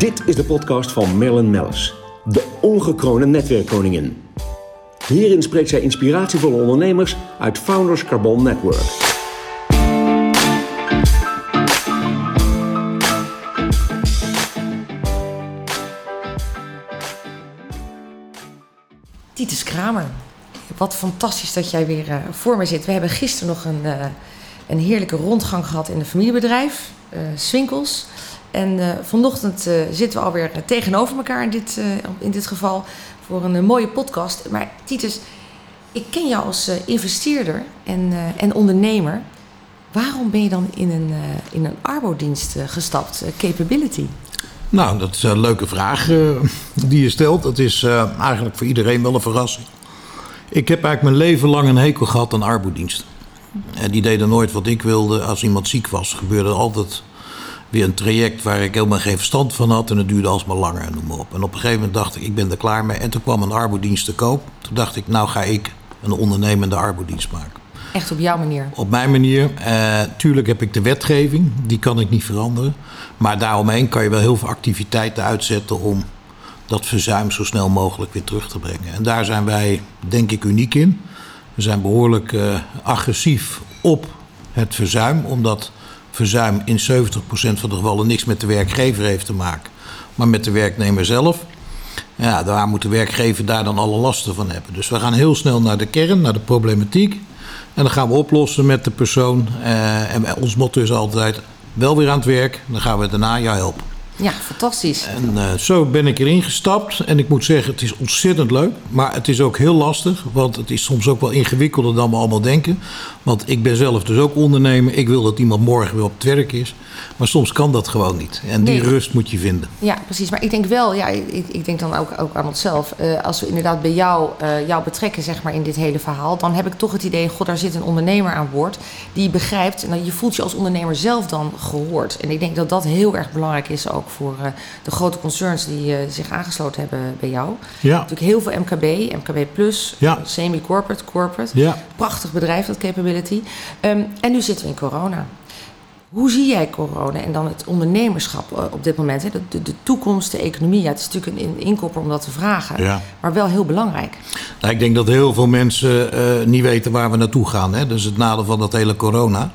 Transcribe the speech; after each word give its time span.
Dit 0.00 0.22
is 0.26 0.36
de 0.36 0.44
podcast 0.44 0.92
van 0.92 1.18
Marilyn 1.18 1.50
Mellis, 1.50 1.94
de 2.24 2.58
ongekroonde 2.60 3.26
netwerkkoningin. 3.26 4.22
Hierin 5.06 5.42
spreekt 5.42 5.68
zij 5.68 5.80
inspiratievolle 5.80 6.62
ondernemers 6.62 7.16
uit 7.38 7.58
Founders 7.58 8.04
Carbon 8.04 8.42
Network. 8.42 8.82
Titus 19.32 19.62
Kramer, 19.62 20.06
wat 20.76 20.94
fantastisch 20.94 21.52
dat 21.52 21.70
jij 21.70 21.86
weer 21.86 22.08
uh, 22.08 22.16
voor 22.30 22.56
me 22.56 22.64
zit. 22.64 22.84
We 22.84 22.92
hebben 22.92 23.10
gisteren 23.10 23.48
nog 23.48 23.64
een, 23.64 23.80
uh, 23.82 24.06
een 24.66 24.78
heerlijke 24.78 25.16
rondgang 25.16 25.66
gehad 25.66 25.88
in 25.88 25.98
een 25.98 26.04
familiebedrijf, 26.04 26.90
uh, 27.12 27.18
Swinkels. 27.34 28.06
En 28.50 28.98
vanochtend 29.02 29.60
zitten 29.92 30.20
we 30.20 30.24
alweer 30.24 30.50
tegenover 30.64 31.16
elkaar 31.16 31.42
in 31.42 31.50
dit, 31.50 31.80
in 32.18 32.30
dit 32.30 32.46
geval 32.46 32.84
voor 33.26 33.44
een 33.44 33.64
mooie 33.64 33.88
podcast. 33.88 34.48
Maar 34.50 34.70
Titus, 34.84 35.20
ik 35.92 36.04
ken 36.10 36.28
jou 36.28 36.44
als 36.44 36.70
investeerder 36.84 37.62
en, 37.84 38.12
en 38.36 38.54
ondernemer. 38.54 39.22
Waarom 39.92 40.30
ben 40.30 40.42
je 40.42 40.48
dan 40.48 40.70
in 40.74 40.90
een, 40.90 41.12
in 41.50 41.64
een 41.64 41.76
arbodienst 41.82 42.56
gestapt, 42.66 43.24
Capability? 43.38 44.06
Nou, 44.68 44.98
dat 44.98 45.14
is 45.14 45.22
een 45.22 45.40
leuke 45.40 45.66
vraag 45.66 46.06
die 46.74 47.02
je 47.02 47.10
stelt. 47.10 47.42
Dat 47.42 47.58
is 47.58 47.82
eigenlijk 48.20 48.56
voor 48.56 48.66
iedereen 48.66 49.02
wel 49.02 49.14
een 49.14 49.20
verrassing. 49.20 49.66
Ik 50.48 50.68
heb 50.68 50.84
eigenlijk 50.84 51.02
mijn 51.02 51.30
leven 51.30 51.48
lang 51.48 51.68
een 51.68 51.76
hekel 51.76 52.06
gehad 52.06 52.34
aan 52.34 52.42
arbodiensten. 52.42 53.06
En 53.74 53.90
die 53.90 54.02
deden 54.02 54.28
nooit 54.28 54.52
wat 54.52 54.66
ik 54.66 54.82
wilde. 54.82 55.20
Als 55.22 55.42
iemand 55.42 55.68
ziek 55.68 55.88
was, 55.88 56.14
gebeurde 56.14 56.48
altijd 56.48 57.02
weer 57.70 57.84
een 57.84 57.94
traject 57.94 58.42
waar 58.42 58.60
ik 58.60 58.74
helemaal 58.74 58.98
geen 58.98 59.16
verstand 59.16 59.54
van 59.54 59.70
had. 59.70 59.90
En 59.90 59.96
het 59.96 60.08
duurde 60.08 60.28
alsmaar 60.28 60.56
langer 60.56 60.82
en 60.82 60.92
noem 60.94 61.06
maar 61.06 61.18
op. 61.18 61.34
En 61.34 61.42
op 61.42 61.52
een 61.52 61.58
gegeven 61.60 61.76
moment 61.76 61.94
dacht 61.94 62.16
ik, 62.16 62.22
ik 62.22 62.34
ben 62.34 62.50
er 62.50 62.56
klaar 62.56 62.84
mee. 62.84 62.98
En 62.98 63.10
toen 63.10 63.22
kwam 63.22 63.42
een 63.42 63.52
arbodienst 63.52 64.04
te 64.04 64.14
koop. 64.14 64.42
Toen 64.58 64.74
dacht 64.74 64.96
ik, 64.96 65.08
nou 65.08 65.28
ga 65.28 65.42
ik 65.42 65.72
een 66.02 66.12
ondernemende 66.12 66.76
arbodienst 66.76 67.32
maken. 67.32 67.60
Echt 67.92 68.10
op 68.10 68.18
jouw 68.18 68.38
manier? 68.38 68.68
Op 68.74 68.90
mijn 68.90 69.10
manier. 69.10 69.50
Uh, 69.66 70.00
tuurlijk 70.16 70.46
heb 70.46 70.62
ik 70.62 70.74
de 70.74 70.80
wetgeving, 70.80 71.52
die 71.66 71.78
kan 71.78 72.00
ik 72.00 72.10
niet 72.10 72.24
veranderen. 72.24 72.74
Maar 73.16 73.38
daaromheen 73.38 73.88
kan 73.88 74.02
je 74.02 74.08
wel 74.08 74.20
heel 74.20 74.36
veel 74.36 74.48
activiteiten 74.48 75.24
uitzetten 75.24 75.80
om 75.80 76.04
dat 76.66 76.86
verzuim 76.86 77.30
zo 77.30 77.44
snel 77.44 77.68
mogelijk 77.68 78.12
weer 78.12 78.24
terug 78.24 78.48
te 78.48 78.58
brengen. 78.58 78.94
En 78.94 79.02
daar 79.02 79.24
zijn 79.24 79.44
wij, 79.44 79.80
denk 80.08 80.30
ik, 80.30 80.44
uniek 80.44 80.74
in. 80.74 81.00
We 81.54 81.62
zijn 81.62 81.82
behoorlijk 81.82 82.32
uh, 82.32 82.54
agressief 82.82 83.60
op 83.80 84.06
het 84.52 84.74
verzuim, 84.74 85.24
omdat 85.24 85.72
verzuim 86.10 86.62
in 86.64 86.78
70% 86.78 86.82
van 87.32 87.70
de 87.70 87.76
gevallen 87.76 88.06
niks 88.06 88.24
met 88.24 88.40
de 88.40 88.46
werkgever 88.46 89.04
heeft 89.04 89.26
te 89.26 89.32
maken, 89.32 89.70
maar 90.14 90.28
met 90.28 90.44
de 90.44 90.50
werknemer 90.50 91.04
zelf. 91.04 91.44
Ja, 92.16 92.42
daar 92.42 92.66
moet 92.66 92.82
de 92.82 92.88
werkgever 92.88 93.44
daar 93.44 93.64
dan 93.64 93.78
alle 93.78 93.96
lasten 93.96 94.34
van 94.34 94.50
hebben. 94.50 94.74
Dus 94.74 94.88
we 94.88 95.00
gaan 95.00 95.12
heel 95.12 95.34
snel 95.34 95.60
naar 95.60 95.78
de 95.78 95.86
kern, 95.86 96.20
naar 96.20 96.32
de 96.32 96.40
problematiek. 96.40 97.12
En 97.74 97.82
dan 97.82 97.90
gaan 97.90 98.08
we 98.08 98.14
oplossen 98.14 98.66
met 98.66 98.84
de 98.84 98.90
persoon. 98.90 99.48
Uh, 99.62 100.14
en 100.14 100.36
ons 100.36 100.56
motto 100.56 100.82
is 100.82 100.92
altijd: 100.92 101.40
wel 101.72 101.96
weer 101.96 102.10
aan 102.10 102.16
het 102.16 102.26
werk, 102.26 102.60
dan 102.66 102.80
gaan 102.80 102.98
we 102.98 103.08
daarna 103.08 103.40
jou 103.40 103.56
helpen. 103.56 103.84
Ja, 104.22 104.32
fantastisch. 104.32 105.06
En 105.06 105.30
uh, 105.34 105.52
zo 105.54 105.84
ben 105.84 106.06
ik 106.06 106.18
erin 106.18 106.42
gestapt. 106.42 107.00
En 107.00 107.18
ik 107.18 107.28
moet 107.28 107.44
zeggen, 107.44 107.72
het 107.72 107.82
is 107.82 107.96
ontzettend 107.96 108.50
leuk. 108.50 108.72
Maar 108.88 109.14
het 109.14 109.28
is 109.28 109.40
ook 109.40 109.58
heel 109.58 109.74
lastig. 109.74 110.24
Want 110.32 110.56
het 110.56 110.70
is 110.70 110.82
soms 110.82 111.08
ook 111.08 111.20
wel 111.20 111.30
ingewikkelder 111.30 111.94
dan 111.94 112.10
we 112.10 112.16
allemaal 112.16 112.40
denken. 112.40 112.78
Want 113.22 113.42
ik 113.46 113.62
ben 113.62 113.76
zelf 113.76 114.04
dus 114.04 114.18
ook 114.18 114.36
ondernemer. 114.36 114.94
Ik 114.94 115.08
wil 115.08 115.22
dat 115.22 115.38
iemand 115.38 115.64
morgen 115.64 115.94
weer 115.94 116.04
op 116.04 116.14
het 116.14 116.24
werk 116.24 116.52
is. 116.52 116.74
Maar 117.16 117.28
soms 117.28 117.52
kan 117.52 117.72
dat 117.72 117.88
gewoon 117.88 118.16
niet. 118.16 118.42
En 118.48 118.64
die 118.64 118.82
rust 118.82 119.14
moet 119.14 119.30
je 119.30 119.38
vinden. 119.38 119.68
Ja, 119.78 119.96
precies. 120.04 120.30
Maar 120.30 120.42
ik 120.42 120.50
denk 120.50 120.66
wel, 120.66 120.94
ja, 120.94 121.06
ik, 121.06 121.48
ik 121.48 121.64
denk 121.64 121.78
dan 121.78 121.94
ook, 121.94 122.08
ook 122.20 122.34
aan 122.34 122.46
onszelf. 122.46 122.94
Uh, 123.00 123.22
als 123.22 123.40
we 123.40 123.48
inderdaad 123.48 123.82
bij 123.82 123.92
jou, 123.92 124.30
uh, 124.42 124.66
jou 124.66 124.84
betrekken 124.84 125.22
zeg 125.22 125.42
maar, 125.42 125.54
in 125.54 125.62
dit 125.62 125.76
hele 125.76 125.98
verhaal... 125.98 126.36
dan 126.36 126.54
heb 126.54 126.66
ik 126.66 126.74
toch 126.74 126.92
het 126.92 127.02
idee, 127.02 127.28
god, 127.28 127.46
daar 127.46 127.58
zit 127.58 127.74
een 127.74 127.82
ondernemer 127.82 128.32
aan 128.32 128.48
boord... 128.52 128.78
die 129.12 129.30
begrijpt, 129.30 129.84
en 129.84 130.04
je 130.04 130.12
voelt 130.12 130.36
je 130.36 130.42
als 130.42 130.54
ondernemer 130.54 130.96
zelf 130.96 131.26
dan 131.26 131.52
gehoord. 131.58 132.16
En 132.16 132.30
ik 132.30 132.40
denk 132.40 132.56
dat 132.56 132.68
dat 132.68 132.84
heel 132.84 133.16
erg 133.16 133.32
belangrijk 133.32 133.68
is 133.68 133.88
ook 133.88 134.08
voor 134.10 134.34
uh, 134.40 134.46
de 134.82 134.90
grote 134.90 135.18
concerns... 135.18 135.66
die 135.66 136.10
zich 136.10 136.30
aangesloten 136.30 136.80
hebben 136.80 137.16
bij 137.20 137.30
jou. 137.30 137.50
Ja. 137.80 137.98
Natuurlijk 137.98 138.20
heel 138.20 138.40
veel 138.40 138.52
MKB, 138.60 139.12
MKB 139.14 139.46
Plus, 139.52 139.94
ja. 139.98 140.18
semi-corporate, 140.24 141.04
corporate. 141.04 141.58
Ja. 141.58 141.76
Prachtig 141.96 142.32
bedrijf, 142.32 142.66
dat 142.66 142.78
Capability. 142.78 143.42
Um, 143.80 144.06
en 144.20 144.32
nu 144.32 144.40
zitten 144.40 144.64
we 144.64 144.70
in 144.70 144.78
corona. 144.78 145.26
Hoe 146.10 146.30
zie 146.30 146.46
jij 146.46 146.70
corona 146.70 147.20
en 147.20 147.32
dan 147.32 147.46
het 147.46 147.64
ondernemerschap 147.66 148.70
op 148.72 148.84
dit 148.84 148.96
moment? 148.96 149.22
Hè? 149.22 149.28
De, 149.48 149.62
de, 149.62 149.72
toekomst, 149.82 150.30
de 150.30 150.38
economie. 150.38 150.82
Ja, 150.82 150.88
het 150.88 150.98
is 150.98 151.10
natuurlijk 151.10 151.42
een 151.42 151.60
inkopper 151.60 152.00
om 152.00 152.08
dat 152.08 152.22
te 152.22 152.30
vragen, 152.30 152.82
ja. 152.82 153.02
maar 153.20 153.32
wel 153.32 153.46
heel 153.46 153.64
belangrijk. 153.64 154.16
Nou, 154.60 154.72
ik 154.72 154.78
denk 154.78 154.94
dat 154.94 155.06
heel 155.06 155.34
veel 155.34 155.46
mensen 155.46 156.14
uh, 156.14 156.46
niet 156.46 156.62
weten 156.62 156.92
waar 156.92 157.10
we 157.10 157.16
naartoe 157.16 157.48
gaan. 157.48 157.74
Hè? 157.74 157.94
Is 157.94 158.04
het 158.04 158.16
nadeel 158.16 158.44
van 158.44 158.58
dat 158.58 158.72
hele 158.72 158.96
corona. 158.96 159.50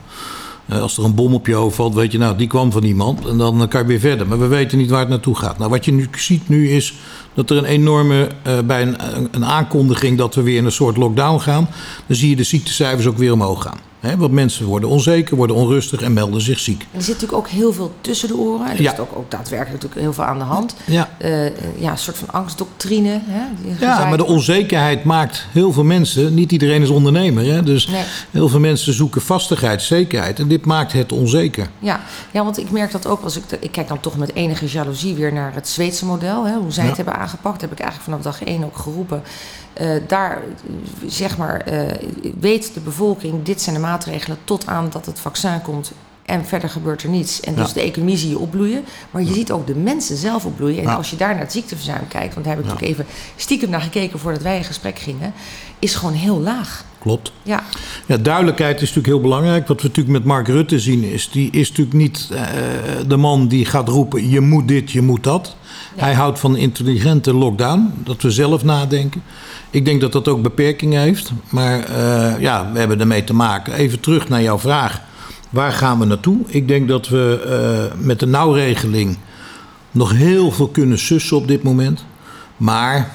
Uh, 0.69 0.81
als 0.81 0.97
er 0.97 1.03
een 1.03 1.15
bom 1.15 1.33
op 1.33 1.47
je 1.47 1.53
hoofd 1.53 1.75
valt, 1.75 1.93
weet 1.93 2.11
je, 2.11 2.17
nou, 2.17 2.37
die 2.37 2.47
kwam 2.47 2.71
van 2.71 2.83
iemand. 2.83 3.27
En 3.27 3.37
dan 3.37 3.67
kan 3.67 3.81
je 3.81 3.87
weer 3.87 3.99
verder. 3.99 4.27
Maar 4.27 4.39
we 4.39 4.47
weten 4.47 4.77
niet 4.77 4.89
waar 4.89 4.99
het 4.99 5.09
naartoe 5.09 5.35
gaat. 5.35 5.57
Nou, 5.57 5.69
wat 5.69 5.85
je 5.85 5.91
nu 5.91 6.07
ziet 6.15 6.49
nu 6.49 6.69
is 6.69 6.93
dat 7.33 7.49
er 7.49 7.57
een 7.57 7.65
enorme, 7.65 8.29
uh, 8.47 8.59
bij 8.59 8.81
een, 8.81 8.95
een 9.31 9.45
aankondiging 9.45 10.17
dat 10.17 10.35
we 10.35 10.41
weer 10.41 10.57
in 10.57 10.65
een 10.65 10.71
soort 10.71 10.97
lockdown 10.97 11.39
gaan. 11.39 11.69
Dan 12.07 12.15
zie 12.15 12.29
je 12.29 12.35
de 12.35 12.43
ziektecijfers 12.43 13.07
ook 13.07 13.17
weer 13.17 13.33
omhoog 13.33 13.61
gaan. 13.61 13.79
He, 14.05 14.17
want 14.17 14.31
mensen 14.31 14.65
worden 14.65 14.89
onzeker, 14.89 15.35
worden 15.35 15.55
onrustig 15.55 16.01
en 16.01 16.13
melden 16.13 16.41
zich 16.41 16.59
ziek. 16.59 16.81
En 16.81 16.87
er 16.91 17.01
zit 17.01 17.13
natuurlijk 17.13 17.39
ook 17.39 17.47
heel 17.47 17.73
veel 17.73 17.93
tussen 18.01 18.27
de 18.27 18.37
oren. 18.37 18.69
Er 18.69 18.81
ja. 18.81 18.93
is 18.93 18.99
ook, 18.99 19.15
ook 19.15 19.31
daadwerkelijk 19.31 19.73
natuurlijk 19.83 20.01
heel 20.01 20.13
veel 20.13 20.23
aan 20.23 20.37
de 20.37 20.43
hand. 20.43 20.75
Ja, 20.85 21.09
uh, 21.21 21.45
ja 21.79 21.91
een 21.91 21.97
soort 21.97 22.17
van 22.17 22.29
angstdoctrine. 22.31 23.19
Hè, 23.23 23.43
ja 23.79 24.05
maar 24.05 24.17
de 24.17 24.25
onzekerheid 24.25 25.03
maakt 25.03 25.47
heel 25.51 25.71
veel 25.73 25.83
mensen... 25.83 26.33
Niet 26.33 26.51
iedereen 26.51 26.81
is 26.81 26.89
ondernemer. 26.89 27.45
Hè? 27.45 27.63
Dus 27.63 27.87
nee. 27.87 28.03
heel 28.31 28.49
veel 28.49 28.59
mensen 28.59 28.93
zoeken 28.93 29.21
vastigheid, 29.21 29.81
zekerheid. 29.81 30.39
En 30.39 30.47
dit 30.47 30.65
maakt 30.65 30.93
het 30.93 31.11
onzeker. 31.11 31.69
Ja, 31.79 31.99
ja 32.31 32.43
want 32.43 32.57
ik 32.57 32.71
merk 32.71 32.91
dat 32.91 33.07
ook 33.07 33.23
als 33.23 33.37
ik... 33.37 33.43
Ik 33.59 33.71
kijk 33.71 33.87
dan 33.87 33.99
toch 33.99 34.17
met 34.17 34.33
enige 34.33 34.67
jaloezie 34.67 35.13
weer 35.13 35.33
naar 35.33 35.53
het 35.53 35.67
Zweedse 35.67 36.05
model. 36.05 36.45
Hè, 36.45 36.53
hoe 36.53 36.71
zij 36.71 36.83
Ja. 36.83 36.89
het 36.89 36.97
hebben 36.97 37.15
aangepakt. 37.15 37.61
heb 37.61 37.71
ik 37.71 37.79
eigenlijk 37.79 38.09
vanaf 38.09 38.35
dag 38.35 38.47
één 38.47 38.63
ook 38.63 38.77
geroepen. 38.77 39.23
Uh, 39.81 39.95
daar 40.07 40.41
zeg 41.07 41.37
maar, 41.37 41.73
uh, 41.73 41.81
weet 42.39 42.73
de 42.73 42.79
bevolking, 42.79 43.43
dit 43.43 43.61
zijn 43.61 43.75
de 43.75 43.81
maatregelen 43.81 44.37
tot 44.43 44.67
aan 44.67 44.89
dat 44.89 45.05
het 45.05 45.19
vaccin 45.19 45.61
komt. 45.61 45.91
En 46.25 46.45
verder 46.45 46.69
gebeurt 46.69 47.03
er 47.03 47.09
niets. 47.09 47.39
En 47.39 47.55
dus 47.55 47.67
Ja. 47.67 47.73
de 47.73 47.81
economie 47.81 48.17
zie 48.17 48.29
je 48.29 48.39
opbloeien. 48.39 48.83
Maar 49.11 49.23
je 49.23 49.33
ziet 49.33 49.51
ook 49.51 49.67
de 49.67 49.75
mensen 49.75 50.17
zelf 50.17 50.45
opbloeien. 50.45 50.77
En 50.77 50.83
Ja. 50.83 50.93
als 50.93 51.09
je 51.09 51.15
daar 51.15 51.31
naar 51.31 51.39
het 51.43 51.51
ziekteverzuim 51.51 52.07
kijkt, 52.07 52.33
want 52.33 52.45
daar 52.45 52.55
heb 52.55 52.63
ik 52.63 52.69
natuurlijk 52.71 52.99
even 52.99 53.13
stiekem 53.35 53.69
naar 53.69 53.81
gekeken 53.81 54.19
voordat 54.19 54.41
wij 54.41 54.57
in 54.57 54.63
gesprek 54.63 54.99
gingen, 54.99 55.33
is 55.79 55.95
gewoon 55.95 56.13
heel 56.13 56.39
laag. 56.39 56.83
Klopt. 56.99 57.31
Ja, 57.43 57.63
Ja, 58.05 58.17
duidelijkheid 58.17 58.75
is 58.75 58.79
natuurlijk 58.81 59.07
heel 59.07 59.21
belangrijk. 59.21 59.67
Wat 59.67 59.81
we 59.81 59.87
natuurlijk 59.87 60.17
met 60.17 60.25
Mark 60.25 60.47
Rutte 60.47 60.79
zien 60.79 61.03
is... 61.03 61.29
die 61.29 61.51
is 61.51 61.69
natuurlijk 61.69 61.97
niet 61.97 62.29
uh, 62.31 62.41
de 63.07 63.17
man 63.17 63.47
die 63.47 63.65
gaat 63.65 63.87
roepen... 63.87 64.29
je 64.29 64.39
moet 64.39 64.67
dit, 64.67 64.91
je 64.91 65.01
moet 65.01 65.23
dat. 65.23 65.55
Hij 65.95 66.13
houdt 66.13 66.39
van 66.39 66.55
intelligente 66.57 67.33
lockdown. 67.33 67.93
Dat 68.03 68.21
we 68.21 68.31
zelf 68.31 68.63
nadenken. 68.63 69.23
Ik 69.69 69.85
denk 69.85 70.01
dat 70.01 70.11
dat 70.11 70.27
ook 70.27 70.41
beperkingen 70.41 71.01
heeft. 71.01 71.31
Maar 71.49 71.89
uh, 71.89 72.39
ja, 72.39 72.71
we 72.73 72.79
hebben 72.79 72.99
ermee 72.99 73.23
te 73.23 73.33
maken. 73.33 73.73
Even 73.73 73.99
terug 73.99 74.29
naar 74.29 74.41
jouw 74.41 74.59
vraag. 74.59 75.01
Waar 75.55 75.71
gaan 75.71 75.99
we 75.99 76.05
naartoe? 76.05 76.39
Ik 76.45 76.67
denk 76.67 76.87
dat 76.87 77.07
we 77.07 77.89
uh, 77.95 78.05
met 78.05 78.19
de 78.19 78.25
nauwregeling... 78.25 79.17
nog 79.91 80.11
heel 80.11 80.51
veel 80.51 80.67
kunnen 80.67 80.99
sussen 80.99 81.37
op 81.37 81.47
dit 81.47 81.63
moment. 81.63 82.05
Maar 82.57 83.11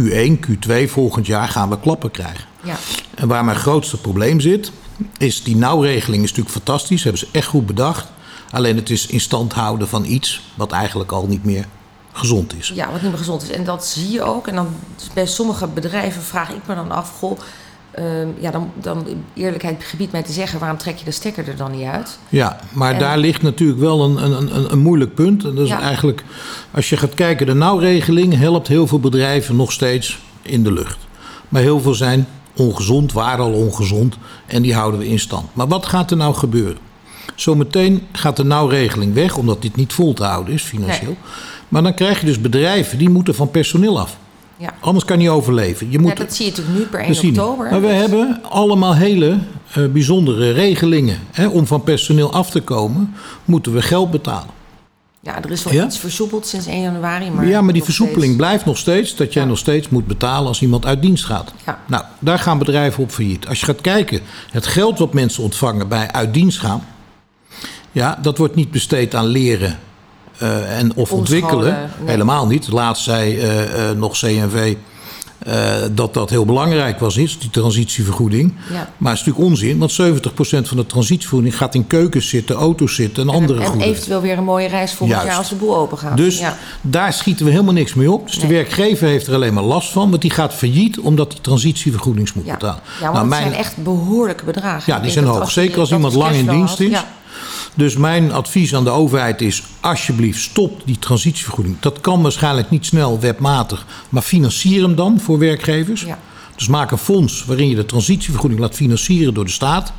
Q1, 0.00 0.32
Q2 0.48 0.72
volgend 0.86 1.26
jaar 1.26 1.48
gaan 1.48 1.70
we 1.70 1.80
klappen 1.80 2.10
krijgen. 2.10 2.44
ja. 2.62 2.76
En 3.14 3.28
waar 3.28 3.44
mijn 3.44 3.56
grootste 3.56 4.00
probleem 4.00 4.40
zit, 4.40 4.72
is 5.18 5.42
die 5.42 5.56
nauwregeling 5.56 6.22
is 6.22 6.28
natuurlijk 6.28 6.56
fantastisch. 6.56 7.02
Hebben 7.02 7.20
ze 7.20 7.28
echt 7.32 7.46
goed 7.46 7.66
bedacht. 7.66 8.06
Alleen 8.50 8.76
het 8.76 8.90
is 8.90 9.06
in 9.06 9.20
stand 9.20 9.52
houden 9.52 9.88
van 9.88 10.04
iets 10.04 10.40
wat 10.54 10.72
eigenlijk 10.72 11.12
al 11.12 11.26
niet 11.26 11.44
meer 11.44 11.66
gezond 12.12 12.54
is. 12.54 12.72
ja, 12.74 12.90
wat 12.90 13.00
niet 13.02 13.10
meer 13.10 13.18
gezond 13.18 13.42
is. 13.42 13.50
En 13.50 13.64
dat 13.64 13.86
zie 13.86 14.10
je 14.10 14.22
ook. 14.22 14.46
En 14.46 14.54
dan 14.54 14.68
bij 15.14 15.26
sommige 15.26 15.66
bedrijven 15.66 16.22
vraag 16.22 16.50
ik 16.50 16.66
me 16.66 16.74
dan 16.74 16.90
af, 16.90 17.10
goh, 17.18 17.38
uh, 17.98 18.04
ja, 18.40 18.50
dan, 18.50 18.70
dan 18.80 19.06
eerlijkheid 19.34 19.84
gebiedt 19.84 20.12
mij 20.12 20.22
te 20.22 20.32
zeggen, 20.32 20.58
waarom 20.58 20.78
trek 20.78 20.96
je 20.96 21.04
de 21.04 21.10
stekker 21.10 21.48
er 21.48 21.56
dan 21.56 21.70
niet 21.70 21.86
uit? 21.86 22.18
Ja, 22.28 22.58
maar 22.72 22.92
En- 22.92 22.98
daar 22.98 23.18
ligt 23.18 23.42
natuurlijk 23.42 23.80
wel 23.80 24.04
een, 24.04 24.24
een, 24.24 24.56
een, 24.56 24.72
een 24.72 24.78
moeilijk 24.78 25.14
punt. 25.14 25.44
En 25.44 25.54
dat 25.54 25.64
is 25.64 25.70
Ja. 25.70 25.80
eigenlijk, 25.80 26.24
als 26.70 26.88
je 26.88 26.96
gaat 26.96 27.14
kijken, 27.14 27.46
de 27.46 27.54
nauwregeling 27.54 28.38
helpt 28.38 28.68
heel 28.68 28.86
veel 28.86 29.00
bedrijven 29.00 29.56
nog 29.56 29.72
steeds 29.72 30.18
in 30.42 30.62
de 30.62 30.72
lucht. 30.72 30.98
Maar 31.48 31.62
heel 31.62 31.80
veel 31.80 31.94
zijn 31.94 32.26
ongezond, 32.56 33.12
waren 33.12 33.44
al 33.44 33.52
ongezond 33.52 34.16
en 34.46 34.62
die 34.62 34.74
houden 34.74 35.00
we 35.00 35.08
in 35.08 35.18
stand. 35.18 35.46
Maar 35.52 35.68
wat 35.68 35.86
gaat 35.86 36.10
er 36.10 36.16
nou 36.16 36.34
gebeuren? 36.34 36.78
Zometeen 37.34 38.02
gaat 38.12 38.36
de 38.36 38.44
nauwregeling 38.44 39.14
weg, 39.14 39.36
omdat 39.36 39.62
dit 39.62 39.76
niet 39.76 39.92
vol 39.92 40.12
te 40.12 40.24
houden 40.24 40.54
is 40.54 40.62
financieel. 40.62 41.06
Nee. 41.10 41.18
Maar 41.68 41.82
dan 41.82 41.94
krijg 41.94 42.20
je 42.20 42.26
dus 42.26 42.40
bedrijven 42.40 42.98
die 42.98 43.08
moeten 43.10 43.34
van 43.34 43.50
personeel 43.50 44.00
af. 44.00 44.16
Ja. 44.56 44.74
Anders 44.80 45.04
kan 45.04 45.16
je 45.16 45.22
niet 45.22 45.32
overleven. 45.32 45.90
Je 45.90 45.98
moet 45.98 46.08
ja, 46.10 46.14
dat 46.24 46.34
zie 46.34 46.44
je 46.44 46.50
natuurlijk 46.50 46.78
nu 46.78 46.84
per 46.84 47.00
1 47.00 47.08
we 47.08 47.14
zien 47.14 47.30
het. 47.30 47.40
oktober. 47.40 47.70
Maar 47.70 47.80
we 47.80 47.86
hebben 47.86 48.40
allemaal 48.42 48.94
hele 48.94 49.38
uh, 49.78 49.86
bijzondere 49.88 50.52
regelingen. 50.52 51.18
Hè? 51.32 51.46
Om 51.46 51.66
van 51.66 51.82
personeel 51.82 52.32
af 52.32 52.50
te 52.50 52.60
komen, 52.60 53.14
moeten 53.44 53.72
we 53.72 53.82
geld 53.82 54.10
betalen. 54.10 54.52
Ja, 55.20 55.42
er 55.42 55.50
is 55.50 55.62
wel 55.64 55.72
Ja? 55.72 55.84
iets 55.84 55.98
versoepeld 55.98 56.46
sinds 56.46 56.66
1 56.66 56.80
januari. 56.80 57.30
Maar 57.30 57.46
ja, 57.46 57.60
maar 57.62 57.72
die 57.72 57.84
versoepeling 57.84 58.22
steeds- 58.24 58.36
blijft 58.36 58.64
nog 58.64 58.78
steeds 58.78 59.16
dat 59.16 59.32
jij 59.32 59.42
Ja. 59.42 59.48
nog 59.48 59.58
steeds 59.58 59.88
moet 59.88 60.06
betalen 60.06 60.46
als 60.48 60.62
iemand 60.62 60.86
uit 60.86 61.02
dienst 61.02 61.24
gaat. 61.24 61.52
Ja. 61.66 61.78
Nou, 61.86 62.04
daar 62.18 62.38
gaan 62.38 62.58
bedrijven 62.58 63.02
op 63.02 63.10
failliet. 63.10 63.46
Als 63.48 63.60
je 63.60 63.66
gaat 63.66 63.80
kijken, 63.80 64.20
het 64.50 64.66
geld 64.66 64.98
wat 64.98 65.12
mensen 65.12 65.42
ontvangen 65.42 65.88
bij 65.88 66.10
uit 66.12 66.34
dienst 66.34 66.58
gaan, 66.58 66.84
ja, 67.92 68.18
dat 68.22 68.38
wordt 68.38 68.54
niet 68.54 68.70
besteed 68.70 69.14
aan 69.14 69.26
leren 69.26 69.78
eh, 70.38 70.78
en 70.78 70.94
of 70.94 71.12
ontwikkelen. 71.12 71.90
Helemaal 72.04 72.46
niet. 72.46 72.68
Laatst 72.68 73.04
zei 73.04 73.38
eh, 73.38 73.90
eh, 73.90 73.96
nog 73.96 74.18
CNV 74.18 74.76
dat 75.92 76.14
dat 76.14 76.30
heel 76.30 76.44
belangrijk 76.44 76.98
was, 76.98 77.16
is 77.16 77.38
die 77.38 77.50
transitievergoeding. 77.50 78.54
Ja. 78.70 78.88
Maar 78.96 79.12
het 79.12 79.20
is 79.20 79.26
natuurlijk 79.26 79.38
onzin, 79.38 79.78
want 79.78 79.92
70% 79.92 80.68
van 80.68 80.76
de 80.76 80.86
transitievergoeding 80.86 81.56
gaat 81.56 81.74
in 81.74 81.86
keukens 81.86 82.28
zitten, 82.28 82.56
auto's 82.56 82.94
zitten 82.94 83.22
en 83.22 83.34
andere 83.34 83.60
en 83.60 83.66
goederen. 83.66 83.92
eventueel 83.92 84.20
weer 84.20 84.38
een 84.38 84.44
mooie 84.44 84.68
reis 84.68 84.92
volgend 84.92 85.10
Juist. 85.10 85.26
jaar 85.26 85.38
als 85.38 85.48
de 85.48 85.54
boel 85.54 85.76
open 85.76 85.98
gaat. 85.98 86.16
Dus 86.16 86.38
ja. 86.38 86.56
daar 86.80 87.12
schieten 87.12 87.44
we 87.44 87.50
helemaal 87.50 87.72
niks 87.72 87.94
mee 87.94 88.10
op. 88.10 88.26
Dus 88.26 88.38
de 88.38 88.46
werkgever 88.46 89.08
heeft 89.08 89.26
er 89.26 89.34
alleen 89.34 89.54
maar 89.54 89.62
last 89.62 89.90
van, 89.90 90.10
want 90.10 90.22
die 90.22 90.30
gaat 90.30 90.54
failliet 90.54 90.98
omdat 90.98 91.30
die 91.30 91.40
transitievergoedings 91.40 92.32
moet 92.32 92.44
betalen. 92.44 92.82
ja, 93.00 93.12
want 93.12 93.28
Nou, 93.28 93.42
het 93.42 93.50
zijn 93.50 93.64
echt 93.64 93.76
behoorlijke 93.76 94.44
bedragen. 94.44 94.92
Ja, 94.92 95.00
die 95.00 95.10
zijn 95.10 95.24
hoog. 95.24 95.50
Zeker 95.50 95.80
als 95.80 95.92
iemand 95.92 96.14
lang 96.14 96.34
in 96.34 96.46
dienst 96.46 96.78
had, 96.78 96.80
is. 96.80 97.04
Ja. 97.76 97.82
Dus 97.84 97.96
mijn 97.96 98.32
advies 98.32 98.74
aan 98.74 98.84
de 98.84 98.90
overheid 98.90 99.40
is: 99.40 99.62
alsjeblieft, 99.80 100.40
stop 100.40 100.82
die 100.84 100.98
transitievergoeding. 100.98 101.76
Dat 101.80 102.00
kan 102.00 102.22
waarschijnlijk 102.22 102.70
niet 102.70 102.86
snel 102.86 103.20
wetmatig, 103.20 103.86
maar 104.08 104.22
financier 104.22 104.82
hem 104.82 104.94
dan 104.94 105.20
voor 105.20 105.38
werkgevers. 105.38 106.00
Ja. 106.02 106.18
Dus 106.56 106.68
maak 106.68 106.90
een 106.90 106.98
fonds 106.98 107.44
waarin 107.44 107.68
je 107.68 107.74
de 107.74 107.86
transitievergoeding 107.86 108.60
laat 108.60 108.74
financieren 108.74 109.34
door 109.34 109.44
de 109.44 109.50
staat. 109.50 109.92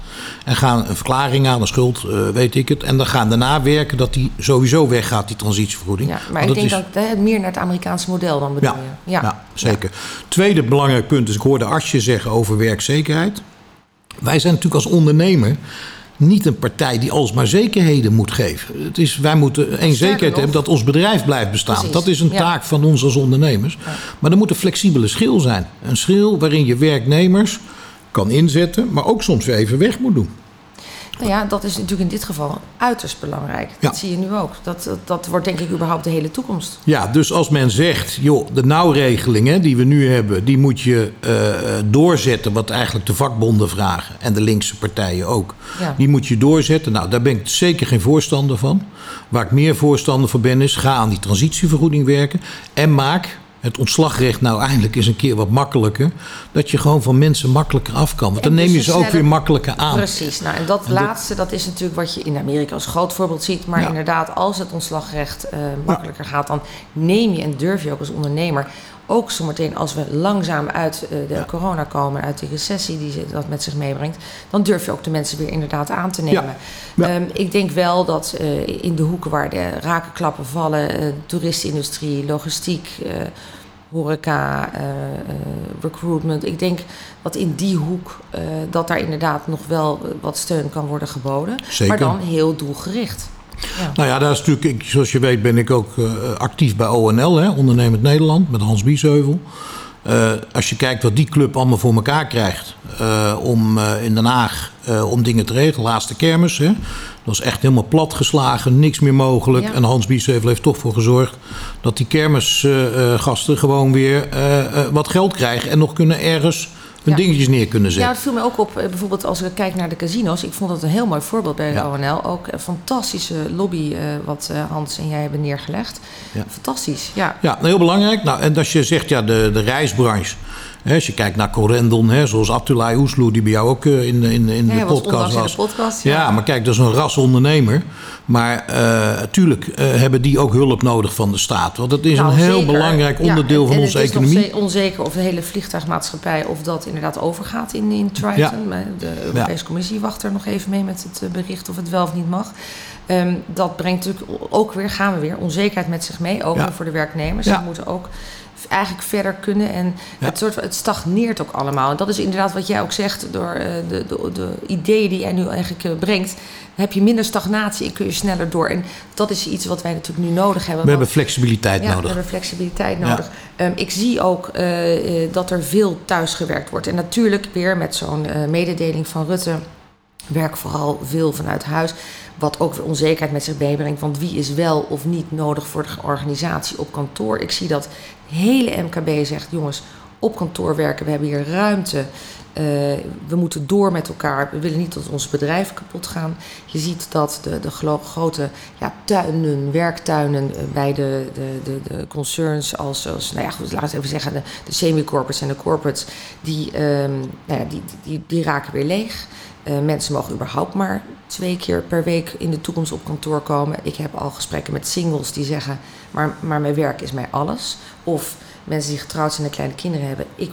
En 0.45 0.55
ga 0.55 0.73
een 0.89 0.95
verklaring 0.95 1.47
aan, 1.47 1.61
een 1.61 1.67
schuld, 1.67 2.03
eh, 2.03 2.29
weet 2.29 2.55
ik 2.55 2.69
het. 2.69 2.83
En 2.83 2.97
dan 2.97 3.05
gaan 3.07 3.29
daarna 3.29 3.61
werken 3.61 3.97
dat 3.97 4.13
die 4.13 4.31
sowieso 4.39 4.87
weggaat, 4.87 5.27
die 5.27 5.35
transitievergoeding. 5.37 6.09
Ja, 6.09 6.19
maar 6.31 6.45
Want 6.45 6.47
ik 6.47 6.55
denk 6.55 6.65
is- 6.65 6.87
dat 6.93 7.03
het 7.09 7.19
meer 7.19 7.37
naar 7.39 7.47
het 7.47 7.57
Amerikaanse 7.57 8.09
model 8.09 8.39
dan 8.39 8.53
bedoel 8.53 8.69
ja, 8.69 8.79
je. 9.03 9.11
ja. 9.11 9.43
zeker. 9.53 9.91
Tweede 10.27 10.63
belangrijk 10.63 11.07
punt 11.07 11.29
is, 11.29 11.35
ik 11.35 11.41
hoorde 11.41 11.65
Asje 11.65 12.01
zeggen 12.01 12.31
over 12.31 12.57
werkzekerheid. 12.57 13.41
Wij 14.19 14.39
zijn 14.39 14.53
natuurlijk 14.53 14.83
als 14.85 14.93
ondernemer 14.93 15.55
niet 16.17 16.45
een 16.45 16.59
partij 16.59 16.99
die 16.99 17.11
alsmaar 17.11 17.47
zekerheden 17.47 18.13
moet 18.13 18.31
geven. 18.31 18.83
Het 18.83 18.97
is, 18.97 19.17
wij 19.17 19.35
moeten 19.35 19.79
één 19.79 19.95
zekerheid 19.95 20.35
hebben 20.35 20.53
dat 20.53 20.67
ons 20.67 20.83
bedrijf 20.83 21.25
blijft 21.25 21.51
bestaan. 21.51 21.75
Precies, 21.75 21.93
Dat 21.93 22.07
is 22.07 22.19
een 22.19 22.31
ja. 22.31 22.37
taak 22.37 22.63
van 22.63 22.83
ons 22.83 23.03
als 23.03 23.15
ondernemers. 23.15 23.77
Maar 24.19 24.31
er 24.31 24.37
moet 24.37 24.49
een 24.49 24.55
flexibele 24.55 25.07
schil 25.07 25.39
zijn. 25.39 25.67
Een 25.83 25.97
schil 25.97 26.39
waarin 26.39 26.65
je 26.65 26.75
werknemers 26.75 27.59
kan 28.11 28.31
inzetten, 28.31 28.87
maar 28.91 29.05
ook 29.05 29.23
soms 29.23 29.45
weer 29.45 29.55
even 29.55 29.77
weg 29.77 29.99
moet 29.99 30.13
doen. 30.15 30.29
Nou 31.17 31.29
ja, 31.29 31.45
dat 31.45 31.63
is 31.63 31.73
natuurlijk 31.73 32.01
in 32.01 32.07
dit 32.07 32.23
geval 32.23 32.61
uiterst 32.77 33.19
belangrijk. 33.19 33.69
Ja. 33.69 33.75
Dat 33.79 33.97
zie 33.97 34.11
je 34.11 34.17
nu 34.17 34.33
ook. 34.33 34.51
Dat, 34.63 34.83
dat, 34.83 34.97
dat 35.03 35.27
wordt 35.27 35.45
denk 35.45 35.59
ik 35.59 35.69
überhaupt 35.69 36.03
de 36.03 36.09
hele 36.09 36.31
toekomst. 36.31 36.79
Ja, 36.83 37.07
dus 37.07 37.31
als 37.31 37.49
men 37.49 37.71
zegt, 37.71 38.17
joh, 38.21 38.47
de 38.53 38.65
nauwregeling 38.65 39.47
hè, 39.47 39.59
die 39.59 39.77
we 39.77 39.83
nu 39.83 40.09
hebben, 40.09 40.45
die 40.45 40.57
moet 40.57 40.81
je 40.81 41.11
eh, 41.19 41.33
doorzetten, 41.85 42.53
wat 42.53 42.69
eigenlijk 42.69 43.05
de 43.05 43.13
vakbonden 43.13 43.69
vragen 43.69 44.15
en 44.19 44.33
de 44.33 44.41
linkse 44.41 44.77
partijen 44.77 45.27
ook. 45.27 45.55
Ja. 45.79 45.95
Die 45.97 46.07
moet 46.07 46.27
je 46.27 46.37
doorzetten. 46.37 46.91
Nou, 46.91 47.09
daar 47.09 47.21
ben 47.21 47.39
ik 47.39 47.47
zeker 47.47 47.87
geen 47.87 48.01
voorstander 48.01 48.57
van. 48.57 48.81
Waar 49.29 49.45
ik 49.45 49.51
meer 49.51 49.75
voorstander 49.75 50.29
van 50.29 50.41
ben, 50.41 50.61
is 50.61 50.75
ga 50.75 50.95
aan 50.95 51.09
die 51.09 51.19
transitievergoeding 51.19 52.05
werken 52.05 52.41
en 52.73 52.93
maak 52.93 53.37
het 53.65 53.77
ontslagrecht 53.77 54.41
nou 54.41 54.61
eindelijk 54.61 54.95
eens 54.95 55.07
een 55.07 55.15
keer 55.15 55.35
wat 55.35 55.49
makkelijker. 55.49 56.11
Dat 56.51 56.71
je 56.71 56.77
gewoon 56.77 57.01
van 57.01 57.17
mensen 57.17 57.49
makkelijker 57.49 57.93
af 57.93 58.15
kan. 58.15 58.31
Want 58.31 58.43
dan 58.43 58.53
neem 58.53 58.65
dus 58.65 58.75
je 58.75 58.81
ze 58.91 58.93
ook 58.93 59.09
weer 59.09 59.25
makkelijker 59.25 59.73
aan. 59.75 59.95
Precies. 59.95 60.41
Nou, 60.41 60.55
en 60.55 60.65
dat 60.65 60.85
En 60.85 60.93
laatste, 60.93 61.35
dat 61.35 61.51
is 61.51 61.65
natuurlijk 61.65 61.95
wat 61.95 62.13
je 62.13 62.21
in 62.21 62.37
Amerika 62.37 62.73
als 62.73 62.85
groot 62.85 63.13
voorbeeld 63.13 63.43
ziet. 63.43 63.65
Maar 63.65 63.81
Ja. 63.81 63.87
inderdaad, 63.87 64.35
als 64.35 64.57
het 64.57 64.71
ontslagrecht 64.71 65.43
eh, 65.49 65.59
makkelijker 65.85 66.25
gaat, 66.25 66.47
dan 66.47 66.61
neem 66.93 67.33
je 67.33 67.41
en 67.41 67.57
durf 67.57 67.83
je 67.83 67.91
ook 67.91 67.99
als 67.99 68.09
ondernemer. 68.09 68.67
Ook 69.07 69.31
zometeen 69.31 69.75
als 69.75 69.93
we 69.93 70.05
langzaam 70.15 70.69
uit 70.69 71.07
eh, 71.09 71.37
de 71.37 71.45
corona 71.45 71.83
komen, 71.83 72.21
uit 72.21 72.39
die 72.39 72.49
recessie 72.49 72.97
die 72.97 73.25
dat 73.31 73.47
met 73.47 73.63
zich 73.63 73.75
meebrengt, 73.75 74.17
dan 74.49 74.63
durf 74.63 74.85
je 74.85 74.91
ook 74.91 75.03
de 75.03 75.09
mensen 75.09 75.37
weer 75.37 75.51
inderdaad 75.51 75.89
aan 75.89 76.11
te 76.11 76.21
nemen. 76.23 76.55
Ja. 76.95 77.07
Ehm, 77.07 77.23
ik 77.33 77.51
denk 77.51 77.71
wel 77.71 78.05
dat 78.05 78.35
eh, 78.39 78.67
in 78.83 78.95
de 78.95 79.03
hoeken 79.03 79.31
waar 79.31 79.49
de 79.49 79.69
rakenklappen 79.69 80.45
vallen, 80.45 81.13
toeristenindustrie, 81.25 82.25
logistiek, 82.25 82.89
horeca, 83.91 84.73
eh, 84.73 84.83
recruitment. 85.81 86.45
Ik 86.45 86.59
denk 86.59 86.79
dat 87.21 87.35
in 87.35 87.53
die 87.55 87.75
hoek 87.75 88.19
eh, 88.29 88.41
dat 88.69 88.87
daar 88.87 88.99
inderdaad 88.99 89.47
nog 89.47 89.59
wel 89.67 89.99
wat 90.21 90.37
steun 90.37 90.69
kan 90.69 90.85
worden 90.85 91.07
geboden. 91.07 91.55
Zeker. 91.69 91.87
Maar 91.87 91.97
dan 91.97 92.19
heel 92.19 92.55
doelgericht. 92.55 93.29
Ja. 93.59 93.91
Nou 93.95 94.09
ja, 94.09 94.19
daar 94.19 94.31
is 94.31 94.45
natuurlijk, 94.45 94.83
zoals 94.83 95.11
je 95.11 95.19
weet 95.19 95.41
ben 95.41 95.57
ik 95.57 95.71
ook 95.71 95.89
actief 96.37 96.75
bij 96.75 96.87
ONL, 96.87 97.35
hè, 97.35 97.49
Ondernemend 97.49 98.01
Nederland, 98.01 98.51
met 98.51 98.61
Hans 98.61 98.83
Biesheuvel. 98.83 99.39
Als 100.51 100.69
je 100.69 100.75
kijkt 100.75 101.03
wat 101.03 101.15
die 101.15 101.25
club 101.25 101.57
allemaal 101.57 101.77
voor 101.77 101.93
elkaar 101.93 102.27
krijgt 102.27 102.75
om 103.41 103.79
in 103.79 104.15
Den 104.15 104.25
Haag 104.25 104.71
om 105.09 105.23
dingen 105.23 105.45
te 105.45 105.53
regelen. 105.53 105.85
Laatste 105.85 106.15
kermis, 106.15 106.57
hè. 106.57 106.71
Dat 107.25 107.33
is 107.33 107.41
echt 107.41 107.61
helemaal 107.61 107.85
platgeslagen, 107.89 108.79
niks 108.79 108.99
meer 108.99 109.13
mogelijk. 109.13 109.65
Ja. 109.65 109.73
En 109.73 109.83
Hans 109.83 110.05
Biesheuvel 110.05 110.47
heeft 110.47 110.61
toch 110.63 110.77
voor 110.77 110.93
gezorgd 110.93 111.37
dat 111.81 111.97
die 111.97 112.05
kermisgasten 112.07 113.57
gewoon 113.57 113.91
weer 113.91 114.29
eh, 114.29 114.59
eh, 114.59 114.87
wat 114.91 115.07
geld 115.07 115.33
krijgen 115.33 115.69
en 115.69 115.77
nog 115.77 115.93
kunnen 115.93 116.21
ergens 116.21 116.69
hun 117.03 117.13
Ja. 117.17 117.23
dingetjes 117.23 117.47
neer 117.47 117.67
kunnen 117.67 117.89
Ja, 117.89 117.95
zetten. 117.95 118.13
het 118.13 118.21
viel 118.23 118.33
me 118.33 118.43
ook 118.43 118.57
op, 118.59 118.77
eh, 118.77 118.87
bijvoorbeeld 118.87 119.25
als 119.25 119.41
ik 119.41 119.51
kijk 119.53 119.75
naar 119.75 119.89
de 119.89 119.95
casino's. 119.95 120.43
Ik 120.43 120.53
vond 120.53 120.69
dat 120.69 120.83
een 120.83 120.89
heel 120.89 121.05
mooi 121.05 121.21
voorbeeld 121.21 121.55
bij 121.55 121.69
de 121.69 121.75
Ja. 121.75 121.91
ONL. 121.91 122.23
Ook 122.23 122.47
een 122.51 122.59
fantastische 122.59 123.35
lobby 123.55 123.93
eh, 123.93 123.99
wat 124.25 124.49
eh, 124.51 124.63
Hans 124.69 124.97
en 124.97 125.09
jij 125.09 125.21
hebben 125.21 125.41
neergelegd. 125.41 125.99
Ja. 126.31 126.43
Fantastisch, 126.49 127.11
ja. 127.13 127.37
Ja, 127.41 127.53
nou, 127.53 127.67
heel 127.67 127.77
belangrijk. 127.77 128.23
Nou, 128.23 128.39
en 128.41 128.57
als 128.57 128.71
je 128.71 128.83
zegt, 128.83 129.09
ja, 129.09 129.21
de, 129.21 129.49
de 129.53 129.59
reisbranche. 129.61 130.35
Als 130.93 131.05
je 131.07 131.13
kijkt 131.13 131.35
naar 131.35 131.49
Corendon, 131.49 132.09
hè, 132.09 132.27
zoals 132.27 132.51
Abdullah 132.51 132.99
Oesloe, 132.99 133.31
die 133.31 133.41
bij 133.41 133.51
jou 133.51 133.69
ook 133.69 133.85
eh, 133.85 134.07
in, 134.07 134.23
in, 134.23 134.49
in 134.49 134.65
Ja, 134.67 134.73
de 134.79 134.85
podcast 134.85 135.33
was. 135.35 135.51
de 135.51 135.57
podcast, 135.57 136.03
ja. 136.03 136.11
ja. 136.13 136.31
maar 136.31 136.43
kijk, 136.43 136.65
dat 136.65 136.73
is 136.73 136.79
een 136.79 136.91
ras 136.93 137.17
ondernemer. 137.17 137.83
Maar 138.25 138.63
natuurlijk 139.19 139.65
hebben 139.79 140.21
die 140.21 140.39
ook 140.39 140.53
hulp 140.53 140.81
nodig 140.81 141.13
van 141.15 141.31
de 141.31 141.37
staat. 141.37 141.77
Want 141.77 141.89
dat 141.89 142.03
is 142.05 142.17
Nou, 142.17 142.31
een 142.31 142.37
heel 142.37 142.57
zeker. 142.59 142.71
belangrijk 142.73 143.17
Ja, 143.21 143.23
onderdeel 143.29 143.61
en- 143.61 143.67
van 143.67 143.75
en 143.75 143.81
onze 143.81 143.97
het 143.97 144.05
is 144.09 144.11
economie. 144.15 144.49
nog 144.51 144.61
onzeker 144.61 145.03
of 145.03 145.13
de 145.13 145.19
hele 145.19 145.41
vliegtuigmaatschappij 145.41 146.45
of 146.45 146.61
dat 146.61 146.85
inderdaad 146.85 147.19
overgaat 147.19 147.73
in, 147.73 147.91
in 147.91 148.11
Triton. 148.11 148.69
De 148.99 149.23
Europese 149.25 149.63
Commissie 149.65 149.99
wacht 149.99 150.23
er 150.23 150.31
nog 150.31 150.45
even 150.45 150.69
mee 150.69 150.83
met 150.83 151.05
het 151.11 151.21
eh, 151.23 151.29
bericht 151.29 151.69
of 151.69 151.75
het 151.75 151.89
wel 151.89 152.03
of 152.03 152.13
niet 152.13 152.29
mag. 152.29 152.51
Ehm, 153.05 153.33
dat 153.45 153.75
brengt 153.75 154.05
natuurlijk 154.05 154.31
ook 154.49 154.73
weer, 154.73 154.89
gaan 154.89 155.13
we 155.13 155.19
weer, 155.19 155.37
onzekerheid 155.37 155.87
met 155.87 156.03
zich 156.03 156.19
mee. 156.19 156.43
Ook 156.43 156.57
voor 156.75 156.85
de 156.85 156.91
werknemers. 156.91 157.47
Ze 157.47 157.59
moeten 157.65 157.87
ook 157.87 158.09
eigenlijk 158.67 159.03
verder 159.03 159.33
kunnen. 159.33 159.73
En 159.73 159.95
Ja. 160.19 160.25
het, 160.25 160.37
soort, 160.37 160.55
het 160.55 160.75
stagneert 160.75 161.41
ook 161.41 161.51
allemaal. 161.51 161.91
En 161.91 161.97
dat 161.97 162.09
is 162.09 162.19
inderdaad 162.19 162.53
wat 162.53 162.67
jij 162.67 162.81
ook 162.81 162.91
zegt 162.91 163.25
door 163.31 163.51
eh, 163.51 163.65
de, 163.89 164.05
de, 164.07 164.29
de 164.33 164.49
ideeën 164.67 165.09
die 165.09 165.19
jij 165.19 165.33
nu 165.33 165.47
eigenlijk 165.47 165.83
eh, 165.83 165.91
brengt. 165.99 166.33
Heb 166.75 166.91
je 166.91 167.01
minder 167.01 167.23
stagnatie 167.25 167.87
en 167.87 167.93
kun 167.93 168.05
je 168.05 168.11
sneller 168.11 168.49
door. 168.49 168.67
En 168.67 168.83
dat 169.13 169.29
is 169.29 169.47
iets 169.47 169.65
wat 169.65 169.81
wij 169.81 169.93
natuurlijk 169.93 170.27
nu 170.27 170.33
nodig 170.33 170.65
hebben. 170.65 170.83
We 170.83 170.89
hebben 170.89 171.07
flexibiliteit 171.07 171.81
ja, 171.81 171.87
nodig. 171.87 172.01
we 172.01 172.07
hebben 172.07 172.25
flexibiliteit 172.25 172.97
Ja. 172.99 173.07
nodig. 173.07 173.29
Ehm, 173.55 173.71
ik 173.75 173.91
zie 173.91 174.21
ook 174.21 174.47
eh, 174.47 175.31
dat 175.31 175.51
er 175.51 175.63
veel 175.63 175.99
thuisgewerkt 176.05 176.69
wordt. 176.69 176.87
En 176.87 176.95
natuurlijk 176.95 177.47
weer 177.51 177.77
met 177.77 177.95
zo'n 177.95 178.25
mededeling 178.49 179.07
van 179.07 179.25
Rutte. 179.25 179.55
Werk 180.27 180.57
vooral 180.57 180.99
veel 181.03 181.31
vanuit 181.31 181.63
huis. 181.63 181.93
Wat 182.35 182.59
ook 182.59 182.73
weer 182.73 182.85
onzekerheid 182.85 183.31
met 183.31 183.43
zich 183.43 183.57
meebrengt. 183.57 184.01
Want 184.01 184.19
wie 184.19 184.37
is 184.37 184.53
wel 184.53 184.85
of 184.89 185.05
niet 185.05 185.31
nodig 185.31 185.67
voor 185.67 185.83
de 185.83 185.89
organisatie 186.03 186.79
op 186.79 186.91
kantoor? 186.91 187.37
Ik 187.37 187.51
zie 187.51 187.67
dat 187.67 187.87
hele 188.29 188.81
MKB 188.81 189.25
zegt: 189.25 189.47
jongens, 189.51 189.83
op 190.19 190.35
kantoor 190.35 190.75
werken, 190.75 191.05
we 191.05 191.11
hebben 191.11 191.29
hier 191.29 191.47
ruimte. 191.47 192.05
Eh, 192.55 192.63
we 193.27 193.35
moeten 193.35 193.67
door 193.67 193.91
met 193.91 194.07
elkaar. 194.07 194.49
We 194.51 194.59
willen 194.59 194.77
niet 194.77 194.93
dat 194.93 195.07
ons 195.09 195.29
bedrijf 195.29 195.73
kapot 195.73 196.07
gaan. 196.07 196.37
Je 196.65 196.79
ziet 196.79 197.07
dat 197.09 197.39
de, 197.43 197.59
de 197.59 197.71
grote 198.03 198.49
ja, 198.79 198.93
tuinen, 199.03 199.71
werktuinen 199.71 200.55
eh, 200.55 200.63
bij 200.73 200.93
de, 200.93 201.29
de, 201.63 201.79
de, 201.87 202.07
concerns, 202.07 202.77
als, 202.77 203.07
als 203.07 203.31
nou 203.31 203.45
ja, 203.45 203.53
laten 203.71 203.89
we 203.89 203.97
even 203.97 204.09
zeggen, 204.09 204.33
de, 204.65 204.73
semi-corporates 204.73 205.41
en 205.41 205.47
de 205.47 205.55
corporates, 205.55 206.05
die, 206.41 206.71
ehm, 206.71 207.19
nou 207.45 207.59
ja, 207.59 207.65
die, 207.69 207.81
die, 208.03 208.23
die 208.27 208.43
raken 208.43 208.73
weer 208.73 208.85
leeg. 208.85 209.27
Eh, 209.63 209.79
mensen 209.79 210.13
mogen 210.13 210.33
überhaupt 210.33 210.73
maar 210.73 211.03
twee 211.27 211.57
keer 211.57 211.81
per 211.81 212.03
week 212.03 212.35
in 212.37 212.51
de 212.51 212.61
toekomst 212.61 212.91
op 212.91 213.05
kantoor 213.05 213.41
komen. 213.41 213.79
Ik 213.83 213.95
heb 213.95 214.15
al 214.15 214.29
gesprekken 214.29 214.73
met 214.73 214.87
singles 214.87 215.31
die 215.31 215.45
zeggen: 215.45 215.79
maar, 216.11 216.35
maar 216.39 216.61
mijn 216.61 216.75
werk 216.75 217.01
is 217.01 217.11
mij 217.11 217.27
alles. 217.29 217.77
Of 218.03 218.37
mensen 218.65 218.91
die 218.91 218.99
getrouwd 218.99 219.33
zijn 219.33 219.47
en 219.47 219.53
kleine 219.53 219.75
kinderen 219.75 220.07
hebben: 220.07 220.25
ik 220.35 220.51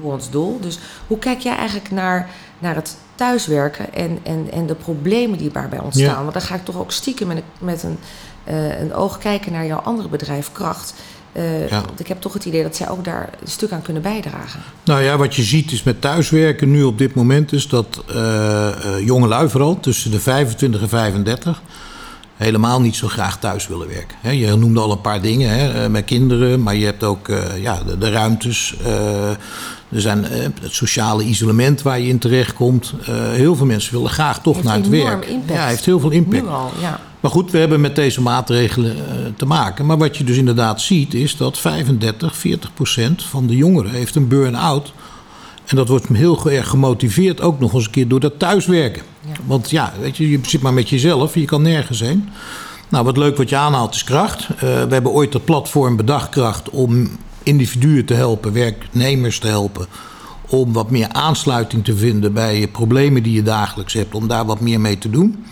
word 0.00 0.28
dol. 0.30 0.58
Dus 0.60 0.78
hoe 1.06 1.18
kijk 1.18 1.40
jij 1.40 1.56
eigenlijk 1.56 1.90
naar, 1.90 2.30
naar 2.58 2.74
het 2.74 2.96
thuiswerken 3.14 3.94
en, 3.94 4.18
en, 4.22 4.48
en 4.52 4.66
de 4.66 4.74
problemen 4.74 5.38
die 5.38 5.50
daarbij 5.50 5.78
ontstaan? 5.78 6.04
Ja. 6.04 6.20
Want 6.20 6.32
dan 6.32 6.42
ga 6.42 6.54
ik 6.54 6.64
toch 6.64 6.76
ook 6.76 6.92
stiekem 6.92 7.26
met 7.26 7.36
een, 7.36 7.44
met 7.58 7.82
een, 7.82 7.98
eh, 8.44 8.80
een 8.80 8.94
oog 8.94 9.18
kijken 9.18 9.52
naar 9.52 9.66
jouw 9.66 9.78
andere 9.78 10.08
bedrijf, 10.08 10.52
Kracht. 10.52 10.94
Eh, 11.32 11.68
Ja. 11.68 11.80
Want 11.80 12.00
ik 12.00 12.08
heb 12.08 12.20
toch 12.20 12.32
het 12.32 12.44
idee 12.44 12.62
dat 12.62 12.76
zij 12.76 12.88
ook 12.88 13.04
daar 13.04 13.30
een 13.40 13.50
stuk 13.50 13.72
aan 13.72 13.82
kunnen 13.82 14.02
bijdragen. 14.02 14.60
Nou 14.84 15.02
ja, 15.02 15.16
wat 15.16 15.34
je 15.36 15.42
ziet 15.42 15.72
is 15.72 15.82
met 15.82 16.00
thuiswerken 16.00 16.70
nu 16.70 16.82
op 16.82 16.98
dit 16.98 17.14
moment 17.14 17.52
is 17.52 17.68
dat 17.68 18.02
eh 18.08 18.68
eh 18.68 19.06
jongelui 19.06 19.48
vooral 19.48 19.80
tussen 19.80 20.10
de 20.10 20.20
25 20.20 20.80
en 20.80 20.88
35 20.88 21.62
helemaal 22.38 22.80
niet 22.80 22.96
zo 22.96 23.08
graag 23.08 23.38
thuis 23.38 23.68
willen 23.68 23.88
werken. 23.88 24.36
Je 24.36 24.56
noemde 24.56 24.80
al 24.80 24.90
een 24.92 25.00
paar 25.00 25.20
dingen 25.20 25.74
eh, 25.74 25.90
met 25.90 26.04
kinderen, 26.04 26.62
maar 26.62 26.74
je 26.74 26.84
hebt 26.84 27.04
ook 27.04 27.28
eh, 27.28 27.62
ja, 27.62 27.82
de, 27.86 27.98
de 27.98 28.10
ruimtes. 28.10 28.74
eh, 28.84 29.30
er 29.90 30.00
zijn 30.00 30.24
het 30.24 30.54
sociale 30.62 31.24
isolement 31.24 31.82
waar 31.82 32.00
je 32.00 32.08
in 32.08 32.18
terechtkomt. 32.18 32.94
Heel 33.10 33.56
veel 33.56 33.66
mensen 33.66 33.92
willen 33.92 34.10
graag 34.10 34.40
toch 34.42 34.62
naar 34.62 34.74
het 34.74 34.88
werk. 34.88 35.24
impact. 35.24 35.58
Ja, 35.58 35.66
heeft 35.66 35.84
heel 35.84 36.00
veel 36.00 36.10
impact. 36.10 36.42
Nu 36.42 36.48
al, 36.48 36.72
ja. 36.80 37.00
Maar 37.20 37.30
goed, 37.30 37.50
we 37.50 37.58
hebben 37.58 37.80
met 37.80 37.96
deze 37.96 38.20
maatregelen 38.20 38.96
te 39.36 39.46
maken. 39.46 39.86
Maar 39.86 39.98
wat 39.98 40.16
je 40.16 40.24
dus 40.24 40.36
inderdaad 40.36 40.80
ziet 40.80 41.14
is 41.14 41.36
dat 41.36 41.58
35, 41.58 42.36
40 42.36 42.74
procent 42.74 43.22
van 43.22 43.46
de 43.46 43.56
jongeren 43.56 43.90
heeft 43.90 44.14
een 44.14 44.28
burn-out. 44.28 44.92
En 45.68 45.76
dat 45.76 45.88
wordt 45.88 46.08
heel 46.08 46.50
erg 46.50 46.68
gemotiveerd 46.68 47.40
ook 47.40 47.60
nog 47.60 47.72
eens 47.72 47.84
een 47.84 47.90
keer 47.90 48.08
door 48.08 48.20
dat 48.20 48.38
thuiswerken. 48.38 49.02
Ja. 49.26 49.32
Want 49.46 49.70
ja, 49.70 49.92
weet 50.00 50.16
je, 50.16 50.30
je 50.30 50.38
zit 50.42 50.62
maar 50.62 50.74
met 50.74 50.88
jezelf, 50.88 51.34
je 51.34 51.44
kan 51.44 51.62
nergens 51.62 52.00
heen. 52.00 52.28
Nou, 52.88 53.04
wat 53.04 53.16
leuk 53.16 53.36
wat 53.36 53.48
je 53.48 53.56
aanhaalt 53.56 53.94
is 53.94 54.04
kracht. 54.04 54.48
Eh, 54.48 54.58
we 54.60 54.92
hebben 54.92 55.12
ooit 55.12 55.32
dat 55.32 55.44
platform 55.44 55.96
bedacht, 55.96 56.28
kracht, 56.28 56.70
om 56.70 57.08
individuen 57.42 58.04
te 58.04 58.14
helpen, 58.14 58.52
werknemers 58.52 59.38
te 59.38 59.46
helpen. 59.46 59.86
Om 60.46 60.72
wat 60.72 60.90
meer 60.90 61.08
aansluiting 61.08 61.84
te 61.84 61.96
vinden 61.96 62.32
bij 62.32 62.68
problemen 62.72 63.22
die 63.22 63.32
je 63.32 63.42
dagelijks 63.42 63.92
hebt, 63.92 64.14
om 64.14 64.28
daar 64.28 64.46
wat 64.46 64.60
meer 64.60 64.80
mee 64.80 64.98
te 64.98 65.10
doen. 65.10 65.44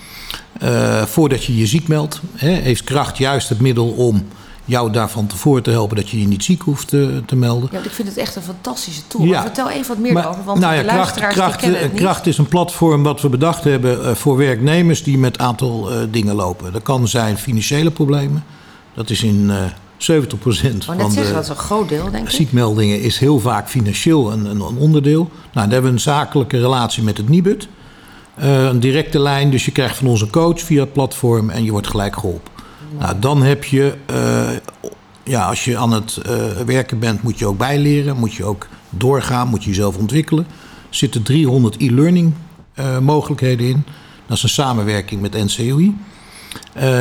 Eh, 0.58 1.02
voordat 1.02 1.44
je 1.44 1.56
je 1.56 1.66
ziek 1.66 1.88
meldt, 1.88 2.20
hè, 2.34 2.50
heeft 2.50 2.84
kracht 2.84 3.18
juist 3.18 3.48
het 3.48 3.60
middel 3.60 3.88
om 3.88 4.26
jou 4.66 4.92
daarvan 4.92 5.26
tevoren 5.26 5.62
te 5.62 5.70
helpen 5.70 5.96
dat 5.96 6.08
je 6.08 6.20
je 6.20 6.26
niet 6.26 6.44
ziek 6.44 6.62
hoeft 6.62 6.88
te, 6.88 7.22
te 7.26 7.36
melden. 7.36 7.68
Ja, 7.72 7.78
ik 7.78 7.90
vind 7.90 8.08
het 8.08 8.16
echt 8.16 8.36
een 8.36 8.42
fantastische 8.42 9.02
tool. 9.06 9.24
Ja. 9.24 9.42
Vertel 9.42 9.70
even 9.70 9.88
wat 9.88 9.98
meer 9.98 10.12
Maar, 10.12 10.28
over, 10.28 10.44
want 10.44 10.60
nou 10.60 10.74
ja, 10.74 10.80
de 10.82 10.86
kracht, 10.86 11.20
luisteraars 11.20 11.92
kracht, 11.94 12.24
die 12.24 12.32
is 12.32 12.38
een 12.38 12.48
platform 12.48 13.02
wat 13.02 13.20
we 13.20 13.28
bedacht 13.28 13.64
hebben 13.64 14.04
eh, 14.04 14.14
voor 14.14 14.36
werknemers 14.36 15.02
die 15.02 15.18
met 15.18 15.38
een 15.38 15.46
aantal 15.46 15.90
eh, 15.90 15.98
dingen 16.10 16.34
lopen. 16.34 16.72
Dat 16.72 16.82
kan 16.82 17.08
zijn 17.08 17.38
financiële 17.38 17.90
problemen. 17.90 18.44
Dat 18.94 19.10
is 19.10 19.22
in 19.22 19.50
eh 19.50 19.64
70% 19.98 19.98
Ik 19.98 20.08
wou 20.12 20.80
van 20.80 20.96
net 20.96 21.12
zeggen, 21.12 21.34
dat 21.34 21.46
de 21.46 21.52
is 21.52 21.58
een 21.58 21.64
groot 21.64 21.88
deel, 21.88 22.10
denk 22.10 22.24
ik. 22.24 22.30
ziekmeldingen 22.30 23.00
is 23.00 23.18
heel 23.18 23.40
vaak 23.40 23.68
financieel 23.68 24.32
een, 24.32 24.44
een, 24.44 24.60
een 24.60 24.76
onderdeel. 24.76 25.22
Nou, 25.22 25.30
dan 25.52 25.70
hebben 25.70 25.82
we 25.82 25.96
een 25.96 26.00
zakelijke 26.00 26.60
relatie 26.60 27.02
met 27.02 27.16
het 27.16 27.28
Nibud. 27.28 27.68
Eh, 28.34 28.64
een 28.64 28.80
directe 28.80 29.18
lijn, 29.18 29.50
dus 29.50 29.64
je 29.64 29.70
krijgt 29.70 29.96
van 29.96 30.06
ons 30.06 30.20
een 30.20 30.30
coach 30.30 30.60
via 30.60 30.80
het 30.80 30.92
platform 30.92 31.50
en 31.50 31.64
je 31.64 31.70
wordt 31.70 31.86
gelijk 31.86 32.14
geholpen. 32.14 32.52
Nou, 32.98 33.18
dan 33.18 33.42
heb 33.42 33.64
je, 33.64 33.94
eh, 34.06 34.48
ja, 35.22 35.48
als 35.48 35.64
je 35.64 35.76
aan 35.76 35.92
het 35.92 36.16
eh, 36.16 36.34
werken 36.66 36.98
bent, 36.98 37.22
moet 37.22 37.38
je 37.38 37.46
ook 37.46 37.58
bijleren, 37.58 38.16
moet 38.16 38.34
je 38.34 38.44
ook 38.44 38.68
doorgaan, 38.90 39.48
moet 39.48 39.64
je 39.64 39.68
jezelf 39.70 39.96
ontwikkelen. 39.96 40.46
Er 40.88 40.96
zitten 40.96 41.22
300 41.22 41.76
e-learning 41.80 42.32
eh, 42.74 42.98
mogelijkheden 42.98 43.66
in. 43.66 43.84
Dat 44.26 44.36
is 44.36 44.42
een 44.42 44.48
samenwerking 44.48 45.20
met 45.20 45.32
NCOI. 45.32 45.96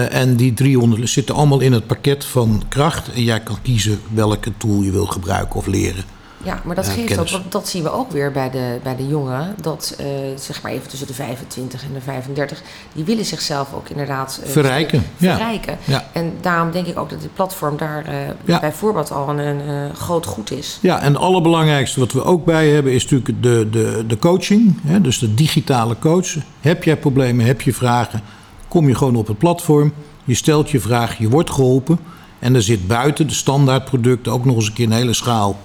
En 0.09 0.35
die 0.35 0.53
300 0.53 1.09
zitten 1.09 1.35
allemaal 1.35 1.59
in 1.59 1.73
het 1.73 1.87
pakket 1.87 2.25
van 2.25 2.63
kracht. 2.67 3.11
En 3.11 3.23
jij 3.23 3.39
kan 3.39 3.57
kiezen 3.61 3.99
welke 4.13 4.51
tool 4.57 4.81
je 4.81 4.91
wil 4.91 5.05
gebruiken 5.05 5.55
of 5.55 5.65
leren. 5.65 6.03
Ja, 6.43 6.61
maar 6.63 6.75
dat 6.75 6.87
geeft 6.87 7.19
ook, 7.19 7.29
want 7.29 7.51
dat 7.51 7.67
zien 7.67 7.83
we 7.83 7.91
ook 7.91 8.11
weer 8.11 8.31
bij 8.31 8.49
de, 8.49 8.79
bij 8.83 8.95
de 8.95 9.07
jongeren. 9.07 9.55
Dat 9.61 9.95
eh, 9.97 10.05
zeg 10.35 10.61
maar 10.61 10.71
even 10.71 10.89
tussen 10.89 11.07
de 11.07 11.13
25 11.13 11.83
en 11.83 11.93
de 11.93 12.01
35, 12.01 12.61
die 12.93 13.03
willen 13.03 13.25
zichzelf 13.25 13.73
ook 13.73 13.89
inderdaad 13.89 14.39
eh, 14.43 14.49
Verrijken, 14.49 15.03
ja. 15.17 15.35
verrijken. 15.35 15.77
Ja. 15.83 16.05
En 16.11 16.33
daarom 16.41 16.71
denk 16.71 16.87
ik 16.87 16.99
ook 16.99 17.09
dat 17.09 17.21
dit 17.21 17.33
platform 17.33 17.77
daar 17.77 18.05
Ja. 18.45 18.59
bijvoorbeeld 18.59 19.11
al 19.11 19.29
een, 19.29 19.37
een 19.69 19.95
groot 19.95 20.25
goed 20.25 20.51
is. 20.51 20.77
Ja, 20.81 20.99
en 20.99 21.13
het 21.13 21.21
allerbelangrijkste 21.21 21.99
wat 21.99 22.11
we 22.11 22.23
ook 22.23 22.45
bij 22.45 22.69
hebben 22.69 22.93
is 22.93 23.03
natuurlijk 23.03 23.43
de, 23.43 23.67
de, 23.71 24.03
de 24.07 24.19
coaching. 24.19 24.79
Hè, 24.83 25.01
dus 25.01 25.19
de 25.19 25.33
digitale 25.33 25.95
coach. 25.99 26.35
Heb 26.61 26.83
jij 26.83 26.97
problemen, 26.97 27.45
heb 27.45 27.61
je 27.61 27.73
vragen, 27.73 28.21
kom 28.67 28.87
je 28.87 28.95
gewoon 28.95 29.15
op 29.15 29.27
het 29.27 29.37
platform. 29.37 29.93
Je 30.23 30.35
stelt 30.35 30.69
je 30.69 30.79
vraag, 30.79 31.17
je 31.17 31.29
wordt 31.29 31.49
geholpen. 31.51 31.99
En 32.39 32.55
er 32.55 32.61
zit 32.61 32.87
buiten 32.87 33.27
de 33.27 33.33
standaardproducten 33.33 34.31
ook 34.31 34.45
nog 34.45 34.55
eens 34.55 34.67
een 34.67 34.73
keer 34.73 34.85
een 34.85 34.91
hele 34.91 35.13
schaal 35.13 35.57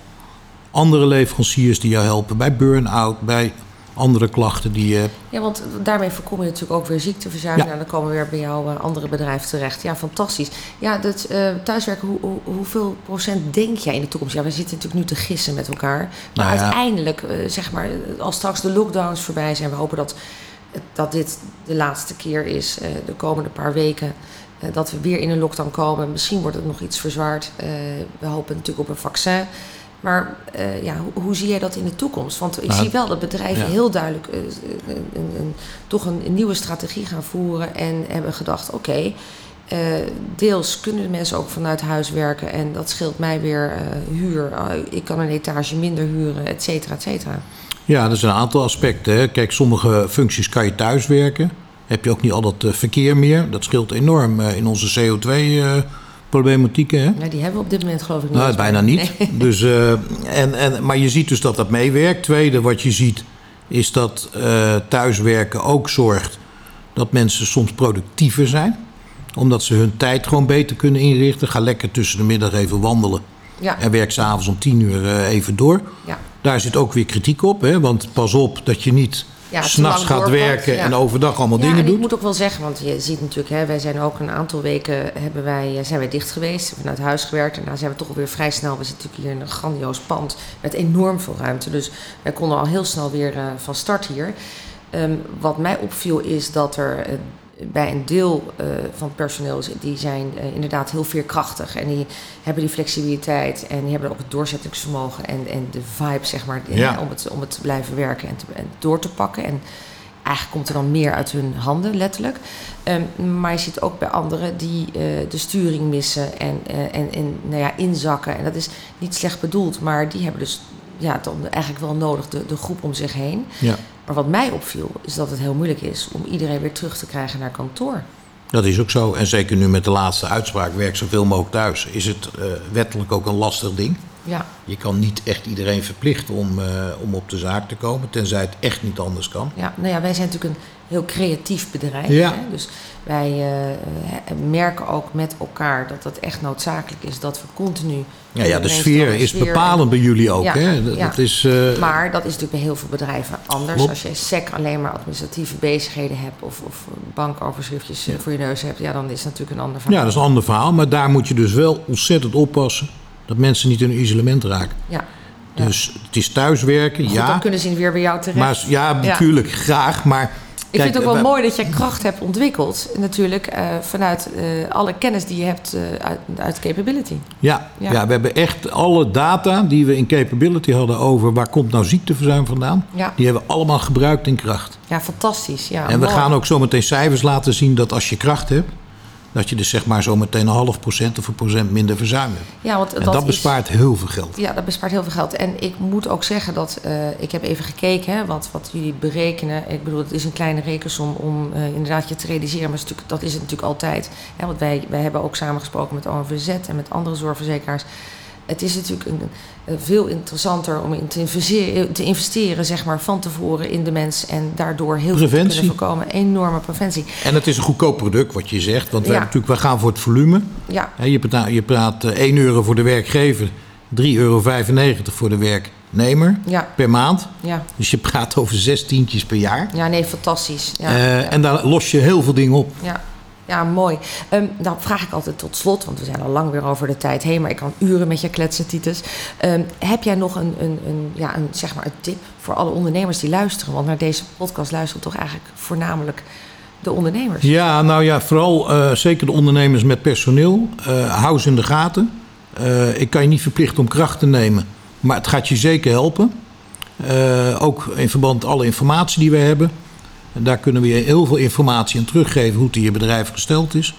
andere 0.71 1.07
leveranciers 1.07 1.81
die 1.81 1.91
jou 1.91 2.05
helpen 2.05 2.37
bij 2.37 2.57
burn-out, 2.57 3.21
bij 3.21 3.53
andere 4.01 4.29
klachten 4.29 4.73
die 4.73 4.89
je 4.89 4.97
hebt. 4.97 5.15
Ja, 5.29 5.41
want 5.41 5.63
daarmee 5.83 6.11
voorkom 6.11 6.39
je 6.39 6.45
natuurlijk 6.45 6.73
ook 6.73 6.87
weer 6.87 7.01
ziekteverzuim. 7.01 7.59
Ja. 7.59 7.67
En 7.67 7.77
dan 7.79 7.87
komen 7.87 8.09
we 8.09 8.15
weer 8.15 8.29
bij 8.29 8.39
jouw 8.39 8.69
eh, 8.69 8.81
andere 8.81 9.09
bedrijf 9.09 9.45
terecht. 9.45 9.83
Ja, 9.83 9.97
fantastisch. 9.97 10.51
Ja, 10.79 10.99
dat 10.99 11.25
eh, 11.25 11.55
thuiswerken, 11.65 12.09
hoe, 12.09 12.19
hoe, 12.21 12.39
hoeveel 12.45 12.97
procent 13.05 13.55
denk 13.55 13.79
jij 13.79 13.95
in 13.95 14.01
de 14.01 14.09
toekomst? 14.09 14.35
Ja, 14.35 14.43
we 14.43 14.51
zitten 14.51 14.75
natuurlijk 14.77 15.01
nu 15.01 15.17
te 15.17 15.23
gissen 15.23 15.55
met 15.55 15.69
elkaar. 15.69 15.99
Maar 15.99 16.11
Nou 16.35 16.55
ja. 16.55 16.63
uiteindelijk, 16.63 17.23
eh, 17.23 17.49
zeg 17.49 17.73
maar, 17.73 17.89
als 18.19 18.37
straks 18.37 18.61
de 18.61 18.73
lockdowns 18.73 19.21
voorbij 19.21 19.55
zijn, 19.55 19.71
we 19.71 19.77
hopen 19.77 19.97
dat, 19.97 20.15
dat 20.93 21.13
dit 21.13 21.39
de 21.65 21.75
laatste 21.75 22.15
keer 22.15 22.47
is, 22.47 22.79
de 23.07 23.15
komende 23.15 23.51
paar 23.51 23.73
weken. 23.73 24.15
dat 24.73 24.91
we 24.91 25.01
weer 25.01 25.19
in 25.19 25.31
een 25.31 25.39
lockdown 25.39 25.71
komen. 25.71 26.13
Misschien 26.13 26.41
wordt 26.41 26.57
het 26.57 26.67
nog 26.67 26.81
iets 26.81 26.99
verzwaard. 26.99 27.51
We 28.19 28.27
hopen 28.27 28.57
natuurlijk 28.57 28.89
op 28.89 28.95
een 28.95 29.01
vaccin. 29.01 29.47
Maar 30.01 30.35
eh, 30.53 30.83
ja, 30.83 30.97
hoe, 30.97 31.23
hoe 31.23 31.37
zie 31.37 31.49
jij 31.49 31.59
dat 31.59 31.77
in 31.77 31.85
de 31.85 31.97
toekomst? 31.97 32.39
Want 32.39 32.63
ik 32.63 32.69
Nou, 32.69 32.81
zie 32.81 32.91
wel 32.91 33.07
dat 33.09 33.19
bedrijven 33.19 33.65
ja. 33.65 33.71
heel 33.71 33.91
duidelijk 33.91 34.27
eh, 34.27 34.39
een, 34.89 35.31
een, 35.39 35.55
toch 35.87 36.05
een, 36.07 36.23
een 36.27 36.35
nieuwe 36.35 36.55
strategie 36.55 37.07
gaan 37.07 37.23
voeren. 37.23 37.75
En 37.75 38.05
hebben 38.09 38.33
gedacht, 38.33 38.71
oké, 38.71 39.13
eh, 39.69 39.79
deels 40.37 40.81
kunnen 40.81 41.03
de 41.03 41.09
mensen 41.09 41.37
ook 41.39 41.49
vanuit 41.49 41.81
huis 41.81 42.11
werken. 42.11 42.53
En 42.53 42.73
dat 42.73 42.91
scheelt 42.91 43.19
mij 43.19 43.41
weer 43.41 43.71
eh, 43.73 44.17
huur. 44.19 44.53
Eh, 44.53 44.77
ik 44.91 45.05
kan 45.05 45.19
een 45.21 45.29
etage 45.29 45.77
minder 45.77 46.05
huren, 46.05 46.47
et 46.47 46.63
cetera, 46.63 46.95
et 46.95 47.03
cetera. 47.03 47.41
Ja, 47.85 48.11
er 48.11 48.17
zijn 48.17 48.33
een 48.33 48.39
aantal 48.39 48.63
aspecten. 48.63 49.15
Hè. 49.15 49.29
Kijk, 49.29 49.53
sommige 49.53 50.07
functies 50.09 50.49
kan 50.49 50.65
je 50.65 50.75
thuis 50.75 51.07
werken. 51.07 51.51
Heb 51.87 52.05
je 52.05 52.11
ook 52.11 52.21
niet 52.23 52.33
al 52.33 52.41
dat 52.41 52.65
eh, 52.65 52.73
verkeer 52.73 53.17
meer. 53.17 53.51
Dat 53.51 53.65
scheelt 53.65 53.93
enorm 53.93 54.41
eh, 54.41 54.57
in 54.57 54.67
onze 54.67 54.89
CO2-problematieken. 56.31 56.99
hè. 57.01 57.13
Ja, 57.25 57.29
die 57.31 57.41
hebben 57.41 57.59
we 57.59 57.65
op 57.65 57.71
dit 57.71 57.83
moment 57.83 58.03
geloof 58.03 58.23
ik 58.23 58.29
niet. 58.29 58.37
Nou, 58.39 58.49
eens 58.49 58.57
bijna 58.57 58.81
niet. 58.81 59.19
Nee. 59.19 59.31
Dus, 59.39 59.63
eh, 59.63 59.91
en, 60.41 60.55
en, 60.55 60.85
maar 60.85 60.97
je 60.99 61.11
ziet 61.11 61.29
dus 61.29 61.41
dat 61.41 61.57
dat 61.57 61.71
meewerkt. 61.71 62.23
Tweede, 62.23 62.61
wat 62.61 62.83
je 62.83 62.91
ziet, 62.91 63.25
is 63.69 63.93
dat 63.93 64.29
eh, 64.35 64.75
thuiswerken 64.89 65.63
ook 65.65 65.89
zorgt 65.89 66.39
dat 66.93 67.13
mensen 67.13 67.47
soms 67.47 67.73
productiever 67.73 68.47
zijn. 68.49 68.79
Omdat 69.35 69.63
ze 69.63 69.75
hun 69.75 69.97
tijd 69.97 70.27
gewoon 70.27 70.47
beter 70.47 70.77
kunnen 70.77 71.01
inrichten. 71.01 71.49
Ga 71.49 71.61
lekker 71.61 71.91
tussen 71.91 72.19
de 72.19 72.25
middag 72.25 72.53
even 72.53 72.81
wandelen. 72.81 73.21
Ja, 73.61 73.79
En 73.81 73.91
werk 73.91 74.11
s'avonds 74.11 74.47
om 74.47 74.59
tien 74.59 74.81
uur 74.81 75.05
eh, 75.05 75.29
even 75.29 75.57
door. 75.57 75.81
ja. 76.07 76.19
Daar 76.43 76.61
zit 76.61 76.77
ook 76.77 76.93
weer 76.93 77.05
kritiek 77.05 77.43
op. 77.43 77.61
Hè? 77.61 77.81
Want 77.81 78.09
pas 78.13 78.35
op 78.35 78.61
dat 78.65 78.83
je 78.83 78.93
niet 78.93 79.25
Ja, 79.51 79.63
s'nachts 79.63 80.05
gaat 80.05 80.29
werken 80.29 80.75
ja. 80.75 80.85
en 80.85 80.95
overdag 80.95 81.39
allemaal 81.39 81.59
Ja, 81.59 81.63
dingen 81.65 81.79
en 81.79 81.85
ik 81.85 81.91
doet. 81.91 82.01
moet 82.01 82.15
ook 82.15 82.23
wel 82.23 82.35
zeggen, 82.35 82.63
want 82.63 82.81
je 82.85 83.01
ziet 83.01 83.21
natuurlijk, 83.21 83.49
hè, 83.49 83.67
wij 83.67 83.79
zijn 83.79 84.01
ook 84.01 84.19
een 84.19 84.31
aantal 84.31 84.61
weken 84.63 85.11
hebben 85.19 85.45
wij, 85.45 85.79
eh, 85.79 85.85
zijn 85.85 85.99
wij 85.99 86.09
dicht 86.09 86.31
geweest, 86.31 86.73
vanuit 86.79 86.99
huis 86.99 87.25
gewerkt. 87.25 87.57
En 87.59 87.65
daar 87.65 87.79
zijn 87.79 87.91
we 87.91 87.97
toch 87.97 88.09
alweer 88.09 88.29
vrij 88.29 88.51
snel. 88.51 88.79
We 88.79 88.85
zitten 88.85 89.07
natuurlijk 89.09 89.23
hier 89.23 89.33
in 89.33 89.41
een 89.41 89.57
grandioos 89.59 89.99
pand 89.99 90.37
met 90.61 90.73
enorm 90.73 91.21
veel 91.21 91.37
ruimte. 91.39 91.71
Dus 91.71 91.91
wij 92.23 92.33
konden 92.33 92.59
al 92.59 92.67
heel 92.67 92.85
snel 92.85 93.11
weer 93.11 93.37
eh, 93.37 93.45
van 93.57 93.75
start 93.75 94.07
hier. 94.07 94.35
Ehm, 94.91 95.15
wat 95.41 95.59
mij 95.59 95.79
opviel 95.79 96.19
is 96.19 96.53
dat 96.53 96.77
er 96.77 96.99
eh, 96.99 97.15
bij 97.73 97.91
een 97.91 98.07
deel 98.07 98.53
eh, 98.57 98.67
van 98.97 99.07
het 99.07 99.17
personeel, 99.17 99.63
die 99.81 99.99
zijn 99.99 100.33
eh, 100.39 100.55
inderdaad 100.55 100.91
heel 100.91 101.05
veerkrachtig. 101.05 101.77
En 101.77 101.89
die 101.89 102.07
hebben 102.43 102.63
die 102.63 102.73
flexibiliteit 102.73 103.67
en 103.67 103.81
die 103.83 103.91
hebben 103.91 104.11
ook 104.11 104.19
het 104.19 104.31
doorzettingsvermogen 104.31 105.27
en, 105.27 105.47
en 105.49 105.69
de 105.71 105.81
vibe, 105.95 106.27
zeg 106.27 106.47
maar, 106.47 106.63
Ja. 106.69 106.99
om, 107.01 107.09
het, 107.09 107.29
om 107.31 107.41
het 107.41 107.51
te 107.51 107.61
blijven 107.61 107.97
werken 107.97 108.29
en, 108.29 108.37
te, 108.37 108.45
en 108.53 108.67
door 108.79 108.99
te 108.99 109.09
pakken. 109.09 109.45
En 109.45 109.61
eigenlijk 110.23 110.51
komt 110.57 110.69
er 110.69 110.75
dan 110.75 110.91
meer 110.91 111.13
uit 111.13 111.31
hun 111.31 111.55
handen, 111.57 111.97
letterlijk. 111.97 112.37
Ehm, 112.83 113.41
maar 113.41 113.53
je 113.53 113.59
ziet 113.59 113.81
ook 113.81 113.99
bij 113.99 114.09
anderen 114.09 114.57
die 114.57 114.87
eh, 114.87 115.01
de 115.29 115.39
sturing 115.39 115.89
missen 115.91 116.39
en, 116.39 116.61
eh, 116.67 116.95
en, 116.95 117.13
en 117.13 117.37
nou 117.43 117.61
ja, 117.61 117.77
inzakken. 117.77 118.39
En 118.39 118.45
dat 118.45 118.55
is 118.55 118.69
niet 118.99 119.15
slecht 119.15 119.41
bedoeld, 119.41 119.81
maar 119.81 120.09
die 120.09 120.23
hebben 120.23 120.41
dus 120.41 120.61
ja, 120.97 121.21
dan 121.23 121.49
eigenlijk 121.51 121.85
wel 121.85 121.95
nodig 121.95 122.29
de, 122.29 122.47
de 122.47 122.57
groep 122.57 122.85
om 122.85 122.95
zich 122.95 123.13
heen. 123.13 123.47
Ja, 123.59 123.75
Maar 124.07 124.15
wat 124.15 124.29
mij 124.29 124.51
opviel, 124.51 124.91
is 125.01 125.15
dat 125.15 125.31
het 125.31 125.39
heel 125.39 125.55
moeilijk 125.55 125.81
is 125.81 126.09
om 126.13 126.25
iedereen 126.25 126.61
weer 126.61 126.73
terug 126.73 126.97
te 126.97 127.07
krijgen 127.07 127.41
naar 127.41 127.51
kantoor. 127.51 128.03
dat 128.51 128.65
is 128.65 128.81
ook 128.81 128.91
zo. 128.91 129.13
En 129.15 129.27
zeker 129.27 129.57
nu 129.57 129.69
met 129.69 129.85
de 129.85 129.91
laatste 129.91 130.27
uitspraak, 130.27 130.75
werk 130.75 130.97
zoveel 130.97 131.25
mogelijk 131.25 131.53
thuis, 131.53 131.87
is 131.87 132.07
het 132.07 132.29
eh, 132.39 132.45
wettelijk 132.73 133.13
ook 133.13 133.27
een 133.27 133.35
lastig 133.35 133.75
ding. 133.75 133.97
Ja, 134.25 134.47
Je 134.65 134.77
kan 134.77 134.99
niet 134.99 135.23
echt 135.25 135.47
iedereen 135.47 135.83
verplichten 135.83 136.35
om, 136.35 136.59
eh, 136.59 136.67
om 137.03 137.15
op 137.15 137.29
de 137.29 137.39
zaak 137.39 137.69
te 137.69 137.77
komen, 137.77 138.11
tenzij 138.11 138.41
het 138.41 138.57
echt 138.61 138.83
niet 138.83 138.99
anders 138.99 139.29
kan. 139.29 139.53
ja, 139.55 139.75
nou 139.77 139.89
ja, 139.89 140.01
wij 140.01 140.15
zijn 140.15 140.27
natuurlijk 140.27 140.55
een 140.55 140.63
heel 140.89 141.05
creatief 141.05 141.71
bedrijf. 141.71 142.09
Ja. 142.09 142.31
Hè? 142.31 142.51
Dus 142.51 142.69
wij 143.03 143.31
eh, 143.31 144.37
merken 144.49 144.89
ook 144.89 145.15
met 145.15 145.35
elkaar 145.39 145.89
dat 145.89 146.05
het 146.05 146.19
echt 146.19 146.43
noodzakelijk 146.43 147.03
is 147.03 147.21
dat 147.21 147.41
we 147.41 147.47
continu. 147.55 148.05
Ja, 148.33 148.45
ja 148.45 148.59
de 148.59 148.69
sfeer 148.69 149.15
is 149.15 149.29
sfeer 149.29 149.45
bepalend 149.45 149.91
bij 149.91 149.99
jullie 149.99 150.31
ook. 150.31 150.45
Ja, 150.45 150.55
hè? 150.55 150.85
Dat, 150.85 150.97
ja. 150.97 151.07
dat 151.09 151.19
is, 151.19 151.45
eh, 151.45 151.79
Maar 151.79 152.11
dat 152.11 152.21
is 152.21 152.33
natuurlijk 152.33 152.53
bij 152.53 152.61
heel 152.61 152.77
veel 152.77 152.89
bedrijven 152.89 153.39
anders. 153.47 153.75
Klopt. 153.77 153.91
Als 153.91 154.03
je 154.03 154.15
SEC 154.15 154.51
alleen 154.53 154.81
maar 154.81 154.93
administratieve 154.93 155.55
bezigheden 155.55 156.19
hebt 156.19 156.43
of, 156.43 156.61
of 156.67 156.87
bankoverschriftjes 157.15 158.09
voor 158.19 158.33
je 158.33 158.39
neus 158.39 158.63
hebt, 158.63 158.79
ja, 158.79 158.93
dan 158.93 159.11
is 159.11 159.25
het 159.25 159.25
natuurlijk 159.25 159.51
een 159.51 159.65
ander 159.65 159.81
verhaal. 159.81 159.99
ja, 159.99 160.05
dat 160.05 160.15
is 160.15 160.19
een 160.21 160.27
ander 160.27 160.43
verhaal. 160.43 160.73
Maar 160.73 160.89
daar 160.89 161.11
moet 161.11 161.29
je 161.29 161.35
dus 161.35 161.53
wel 161.53 161.85
ontzettend 161.87 162.35
oppassen 162.35 162.89
dat 163.31 163.39
mensen 163.39 163.69
niet 163.69 163.81
in 163.81 163.91
een 163.91 164.01
isolement 164.01 164.45
raken. 164.45 164.77
Ja. 164.89 165.05
Dus 165.55 165.93
het 166.07 166.17
is 166.17 166.29
thuiswerken, 166.29 167.05
Goed, 167.05 167.15
ja. 167.15 167.27
dan 167.27 167.41
kunnen 167.41 167.61
ze 167.61 167.75
weer 167.75 167.93
bij 167.93 168.01
jou 168.01 168.21
terecht. 168.21 168.39
Maar 168.39 168.65
ja, 168.69 168.89
Ja. 168.89 169.01
natuurlijk, 169.01 169.53
graag. 169.53 170.05
Maar 170.05 170.31
Ik 170.71 170.81
vind 170.81 170.95
het 170.95 171.05
ook 171.05 171.13
wel 171.13 171.23
mooi 171.23 171.43
dat 171.43 171.57
jij 171.57 171.65
kracht 171.65 172.03
hebt 172.03 172.21
ontwikkeld. 172.21 172.89
Natuurlijk 172.99 173.47
eh, 173.47 173.65
vanuit 173.81 174.29
eh, 174.37 174.45
alle 174.75 174.95
kennis 174.99 175.25
die 175.25 175.37
je 175.37 175.45
hebt 175.45 175.75
eh, 175.75 175.81
uit, 176.07 176.19
uit 176.37 176.59
capability. 176.59 177.15
Ja, 177.39 177.71
Ja. 177.79 177.93
ja. 177.93 178.07
we 178.07 178.13
hebben 178.13 178.35
echt 178.35 178.71
alle 178.71 179.11
data 179.11 179.63
die 179.63 179.87
we 179.87 179.97
in 179.97 180.07
capability 180.07 180.73
hadden 180.73 180.99
over 180.99 181.33
waar 181.33 181.49
komt 181.49 181.71
nou 181.73 181.85
ziekteverzuim 181.85 182.47
vandaan. 182.47 182.87
Ja. 182.95 183.13
Die 183.17 183.25
hebben 183.25 183.43
we 183.47 183.53
allemaal 183.53 183.79
gebruikt 183.79 184.27
in 184.27 184.35
kracht. 184.37 184.79
Ja, 184.87 185.01
fantastisch. 185.01 185.69
Ja, 185.69 185.89
en 185.89 186.01
we 186.01 186.07
gaan 186.09 186.33
ook 186.33 186.47
zometeen 186.47 186.83
cijfers 186.83 187.23
laten 187.23 187.55
zien 187.55 187.75
dat 187.75 187.93
als 187.93 188.09
je 188.09 188.17
kracht 188.17 188.49
hebt, 188.49 188.71
dat 189.33 189.49
je 189.49 189.57
dus 189.57 189.69
zeg 189.69 189.87
maar 189.87 190.03
zometeen 190.03 190.41
een 190.41 190.47
half 190.53 190.81
procent 190.81 191.19
of 191.19 191.29
een 191.29 191.35
procent 191.35 191.71
minder 191.71 191.97
verzuim 191.97 192.31
hebt. 192.33 192.45
Ja, 192.61 192.77
want 192.77 192.95
En 192.95 193.05
dat, 193.05 193.13
dat, 193.13 193.23
is- 193.23 193.29
bespaart 193.29 193.69
heel 193.69 193.97
veel 193.97 194.07
geld. 194.09 194.37
Ja, 194.37 194.53
dat 194.53 194.65
bespaart 194.65 194.93
heel 194.93 195.03
veel 195.03 195.13
geld. 195.13 195.33
En 195.35 195.63
ik 195.63 195.79
moet 195.79 196.09
ook 196.09 196.25
zeggen 196.25 196.55
dat 196.55 196.79
eh, 196.83 197.21
ik 197.21 197.33
heb 197.33 197.43
even 197.43 197.65
gekeken 197.65 198.17
hè, 198.17 198.27
wat, 198.27 198.49
wat 198.53 198.71
jullie 198.73 198.95
berekenen. 198.95 199.71
Ik 199.71 199.85
bedoel, 199.85 199.99
het 199.99 200.13
is 200.13 200.25
een 200.25 200.33
kleine 200.33 200.61
rekensom 200.61 201.15
om 201.15 201.53
eh, 201.53 201.67
inderdaad 201.67 202.09
je 202.09 202.17
te 202.17 202.27
realiseren. 202.27 202.71
Maar 202.71 202.79
dat 202.79 202.91
is, 202.91 202.97
dat 203.07 203.23
is 203.23 203.33
het 203.33 203.43
natuurlijk 203.43 203.69
altijd. 203.69 204.11
Hè, 204.37 204.47
want 204.47 204.59
wij, 204.59 204.85
wij 204.89 205.01
hebben 205.01 205.23
ook 205.23 205.37
samengesproken 205.37 205.95
met 205.95 206.07
ONVZ 206.07 206.49
en 206.49 206.77
met 206.77 206.91
andere 206.91 207.17
zorgverzekeraars. 207.17 207.85
Het 208.47 208.63
is 208.63 208.75
natuurlijk 208.75 209.11
een, 209.11 209.21
veel 209.79 210.07
interessanter 210.07 210.81
om 210.83 210.93
in 210.93 211.09
te 211.09 211.21
investeren, 211.21 211.93
te 211.93 212.03
investeren 212.03 212.65
zeg 212.65 212.85
maar, 212.85 213.01
van 213.01 213.21
tevoren 213.21 213.71
in 213.71 213.85
de 213.85 213.93
mens. 213.93 214.27
En 214.27 214.53
daardoor 214.55 214.97
heel 214.97 215.07
veel 215.07 215.17
te 215.17 215.19
Preventie. 215.27 215.59
kunnen 215.59 215.77
voorkomen. 215.79 216.09
Enorme 216.09 216.59
preventie. 216.59 217.05
En 217.25 217.35
het 217.35 217.47
is 217.47 217.57
een 217.57 217.63
goedkoop 217.63 217.97
product 217.97 218.33
wat 218.35 218.51
je 218.51 218.61
zegt, 218.61 218.91
want 218.91 219.07
we, 219.07 219.13
Ja. 219.13 219.19
natuurlijk, 219.19 219.47
we 219.47 219.57
gaan 219.57 219.79
voor 219.81 219.89
het 219.91 219.99
volume. 219.99 220.41
Ja, 220.67 220.93
Je 221.03 221.19
praat, 221.19 221.51
je 221.51 221.63
praat 221.63 222.05
eh, 222.05 222.11
1 222.19 222.37
euro 222.37 222.63
voor 222.63 222.75
de 222.75 222.83
werkgever, 222.83 223.49
3,95 223.95 224.03
euro 224.17 224.43
voor 225.05 225.29
de 225.29 225.37
werknemer 225.37 226.39
ja, 226.47 226.69
per 226.77 226.91
maand. 226.91 227.27
ja. 227.41 227.65
Dus 227.77 227.91
je 227.91 227.97
praat 227.97 228.37
over 228.37 228.57
zes 228.57 228.87
tientjes 228.87 229.25
per 229.25 229.37
jaar. 229.37 229.71
ja 229.75 229.87
nee, 229.89 230.05
fantastisch. 230.05 230.73
Ja, 230.79 230.89
Eh, 230.89 231.21
ja. 231.21 231.29
En 231.29 231.43
daar 231.43 231.67
los 231.67 231.91
je 231.91 231.99
heel 231.99 232.23
veel 232.23 232.35
dingen 232.35 232.57
op. 232.57 232.73
Ja, 232.83 233.01
ja 233.51 233.65
mooi. 233.65 233.99
Ehm 234.29 234.45
nou 234.57 234.77
vraag 234.79 235.03
ik 235.03 235.13
altijd 235.13 235.39
tot 235.39 235.57
slot, 235.57 235.85
want 235.85 235.99
we 235.99 236.05
zijn 236.05 236.23
al 236.23 236.29
lang 236.29 236.51
weer 236.51 236.65
over 236.65 236.87
de 236.87 236.97
tijd 236.97 237.23
heen, 237.23 237.41
maar 237.41 237.51
ik 237.51 237.57
kan 237.57 237.73
uren 237.79 238.09
met 238.09 238.21
je 238.21 238.29
kletsen, 238.29 238.67
Titus. 238.67 239.01
Ehm, 239.37 239.63
heb 239.79 240.03
jij 240.03 240.15
nog 240.15 240.35
een, 240.35 240.55
een, 240.61 240.79
een, 240.87 241.13
ja, 241.15 241.37
een, 241.37 241.49
zeg 241.51 241.75
maar 241.75 241.85
een 241.85 242.01
tip 242.01 242.17
voor 242.39 242.55
alle 242.55 242.71
ondernemers 242.71 243.19
die 243.19 243.31
luisteren? 243.31 243.75
Want 243.75 243.87
naar 243.87 243.99
deze 243.99 244.23
podcast 244.37 244.73
luisteren 244.73 245.03
toch 245.03 245.17
eigenlijk 245.17 245.49
voornamelijk 245.55 246.23
de 246.81 246.93
ondernemers. 246.93 247.43
Ja, 247.43 247.83
nou 247.83 248.05
ja, 248.05 248.21
vooral 248.21 248.71
eh, 248.71 248.95
zeker 248.95 249.27
de 249.27 249.33
ondernemers 249.33 249.83
met 249.83 250.03
personeel. 250.03 250.69
eh 250.87 251.23
hou 251.23 251.39
ze 251.39 251.49
in 251.49 251.57
de 251.57 251.63
gaten. 251.63 252.11
Eh, 252.53 253.01
ik 253.01 253.11
kan 253.11 253.23
je 253.23 253.29
niet 253.29 253.43
verplichten 253.43 253.79
om 253.79 253.89
kracht 253.89 254.19
te 254.19 254.27
nemen, 254.27 254.67
maar 255.01 255.17
het 255.17 255.27
gaat 255.27 255.49
je 255.49 255.57
zeker 255.57 255.91
helpen. 255.91 256.33
Ook 257.59 257.87
in 257.97 258.09
verband 258.11 258.43
met 258.43 258.51
alle 258.51 258.65
informatie 258.65 259.21
die 259.21 259.31
we 259.31 259.37
hebben. 259.37 259.71
Daar 260.33 260.59
kunnen 260.59 260.83
we 260.83 260.89
je 260.89 260.95
heel 260.95 261.27
veel 261.27 261.37
informatie 261.37 262.01
aan 262.01 262.07
teruggeven 262.07 262.59
hoe 262.59 262.67
het 262.67 262.77
in 262.77 262.83
je 262.83 262.91
bedrijf 262.91 263.31
gesteld 263.33 263.75
is. 263.75 263.95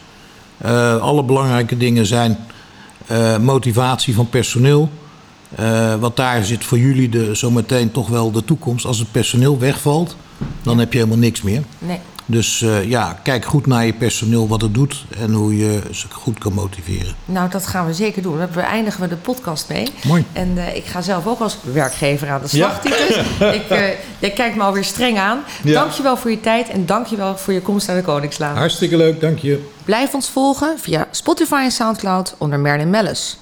Eh, 0.57 0.97
alle 0.97 1.23
belangrijke 1.23 1.77
dingen 1.77 2.05
zijn 2.05 2.37
eh, 3.07 3.37
motivatie 3.37 4.15
van 4.15 4.29
personeel. 4.29 4.89
Eh, 5.55 5.95
want 5.95 6.15
daar 6.15 6.43
zit 6.43 6.63
voor 6.63 6.79
jullie 6.79 7.09
de, 7.09 7.35
zometeen 7.35 7.91
toch 7.91 8.07
wel 8.07 8.31
de 8.31 8.45
toekomst. 8.45 8.85
Als 8.85 8.99
het 8.99 9.11
personeel 9.11 9.59
wegvalt, 9.59 10.15
dan 10.63 10.79
heb 10.79 10.91
je 10.91 10.97
helemaal 10.97 11.19
niks 11.19 11.41
meer. 11.41 11.63
Nee. 11.79 11.99
Dus 12.25 12.61
eh, 12.61 12.89
ja, 12.89 13.19
kijk 13.23 13.45
goed 13.45 13.67
naar 13.67 13.85
je 13.85 13.93
personeel 13.93 14.47
wat 14.47 14.61
het 14.61 14.73
doet 14.73 15.05
en 15.17 15.31
hoe 15.31 15.57
je 15.57 15.81
ze 15.91 16.07
goed 16.11 16.37
kan 16.37 16.53
motiveren. 16.53 17.15
Nou, 17.25 17.49
dat 17.49 17.67
gaan 17.67 17.85
we 17.85 17.93
zeker 17.93 18.21
doen. 18.21 18.37
Daar 18.37 18.49
beëindigen 18.49 19.01
we 19.01 19.07
de 19.07 19.15
podcast 19.15 19.69
mee. 19.69 19.87
Mooi. 20.03 20.25
En 20.33 20.57
eh, 20.57 20.75
ik 20.75 20.85
ga 20.85 21.01
zelf 21.01 21.27
ook 21.27 21.39
als 21.39 21.57
werkgever 21.73 22.29
aan 22.29 22.41
de 22.41 22.47
slag, 22.47 22.81
Titus. 22.81 23.15
Ik, 23.61 23.69
eh, 23.69 23.87
jij 24.19 24.31
kijkt 24.31 24.55
me 24.55 24.63
alweer 24.63 24.83
streng 24.83 25.17
aan. 25.17 25.39
Ja. 25.63 25.73
Dankjewel 25.73 26.17
voor 26.17 26.31
je 26.31 26.39
tijd 26.39 26.69
en 26.69 26.85
dankjewel 26.85 27.37
voor 27.37 27.53
je 27.53 27.61
komst 27.61 27.87
naar 27.87 27.95
de 27.95 28.01
Koningslaan. 28.01 28.57
Hartstikke 28.57 28.97
leuk, 28.97 29.19
dank 29.19 29.39
je. 29.39 29.69
Blijf 29.85 30.13
ons 30.13 30.29
volgen 30.29 30.79
via 30.79 31.07
Spotify 31.11 31.61
en 31.63 31.71
Soundcloud 31.71 32.35
onder 32.37 32.59
Merlin 32.59 32.89
Mellis. 32.89 33.37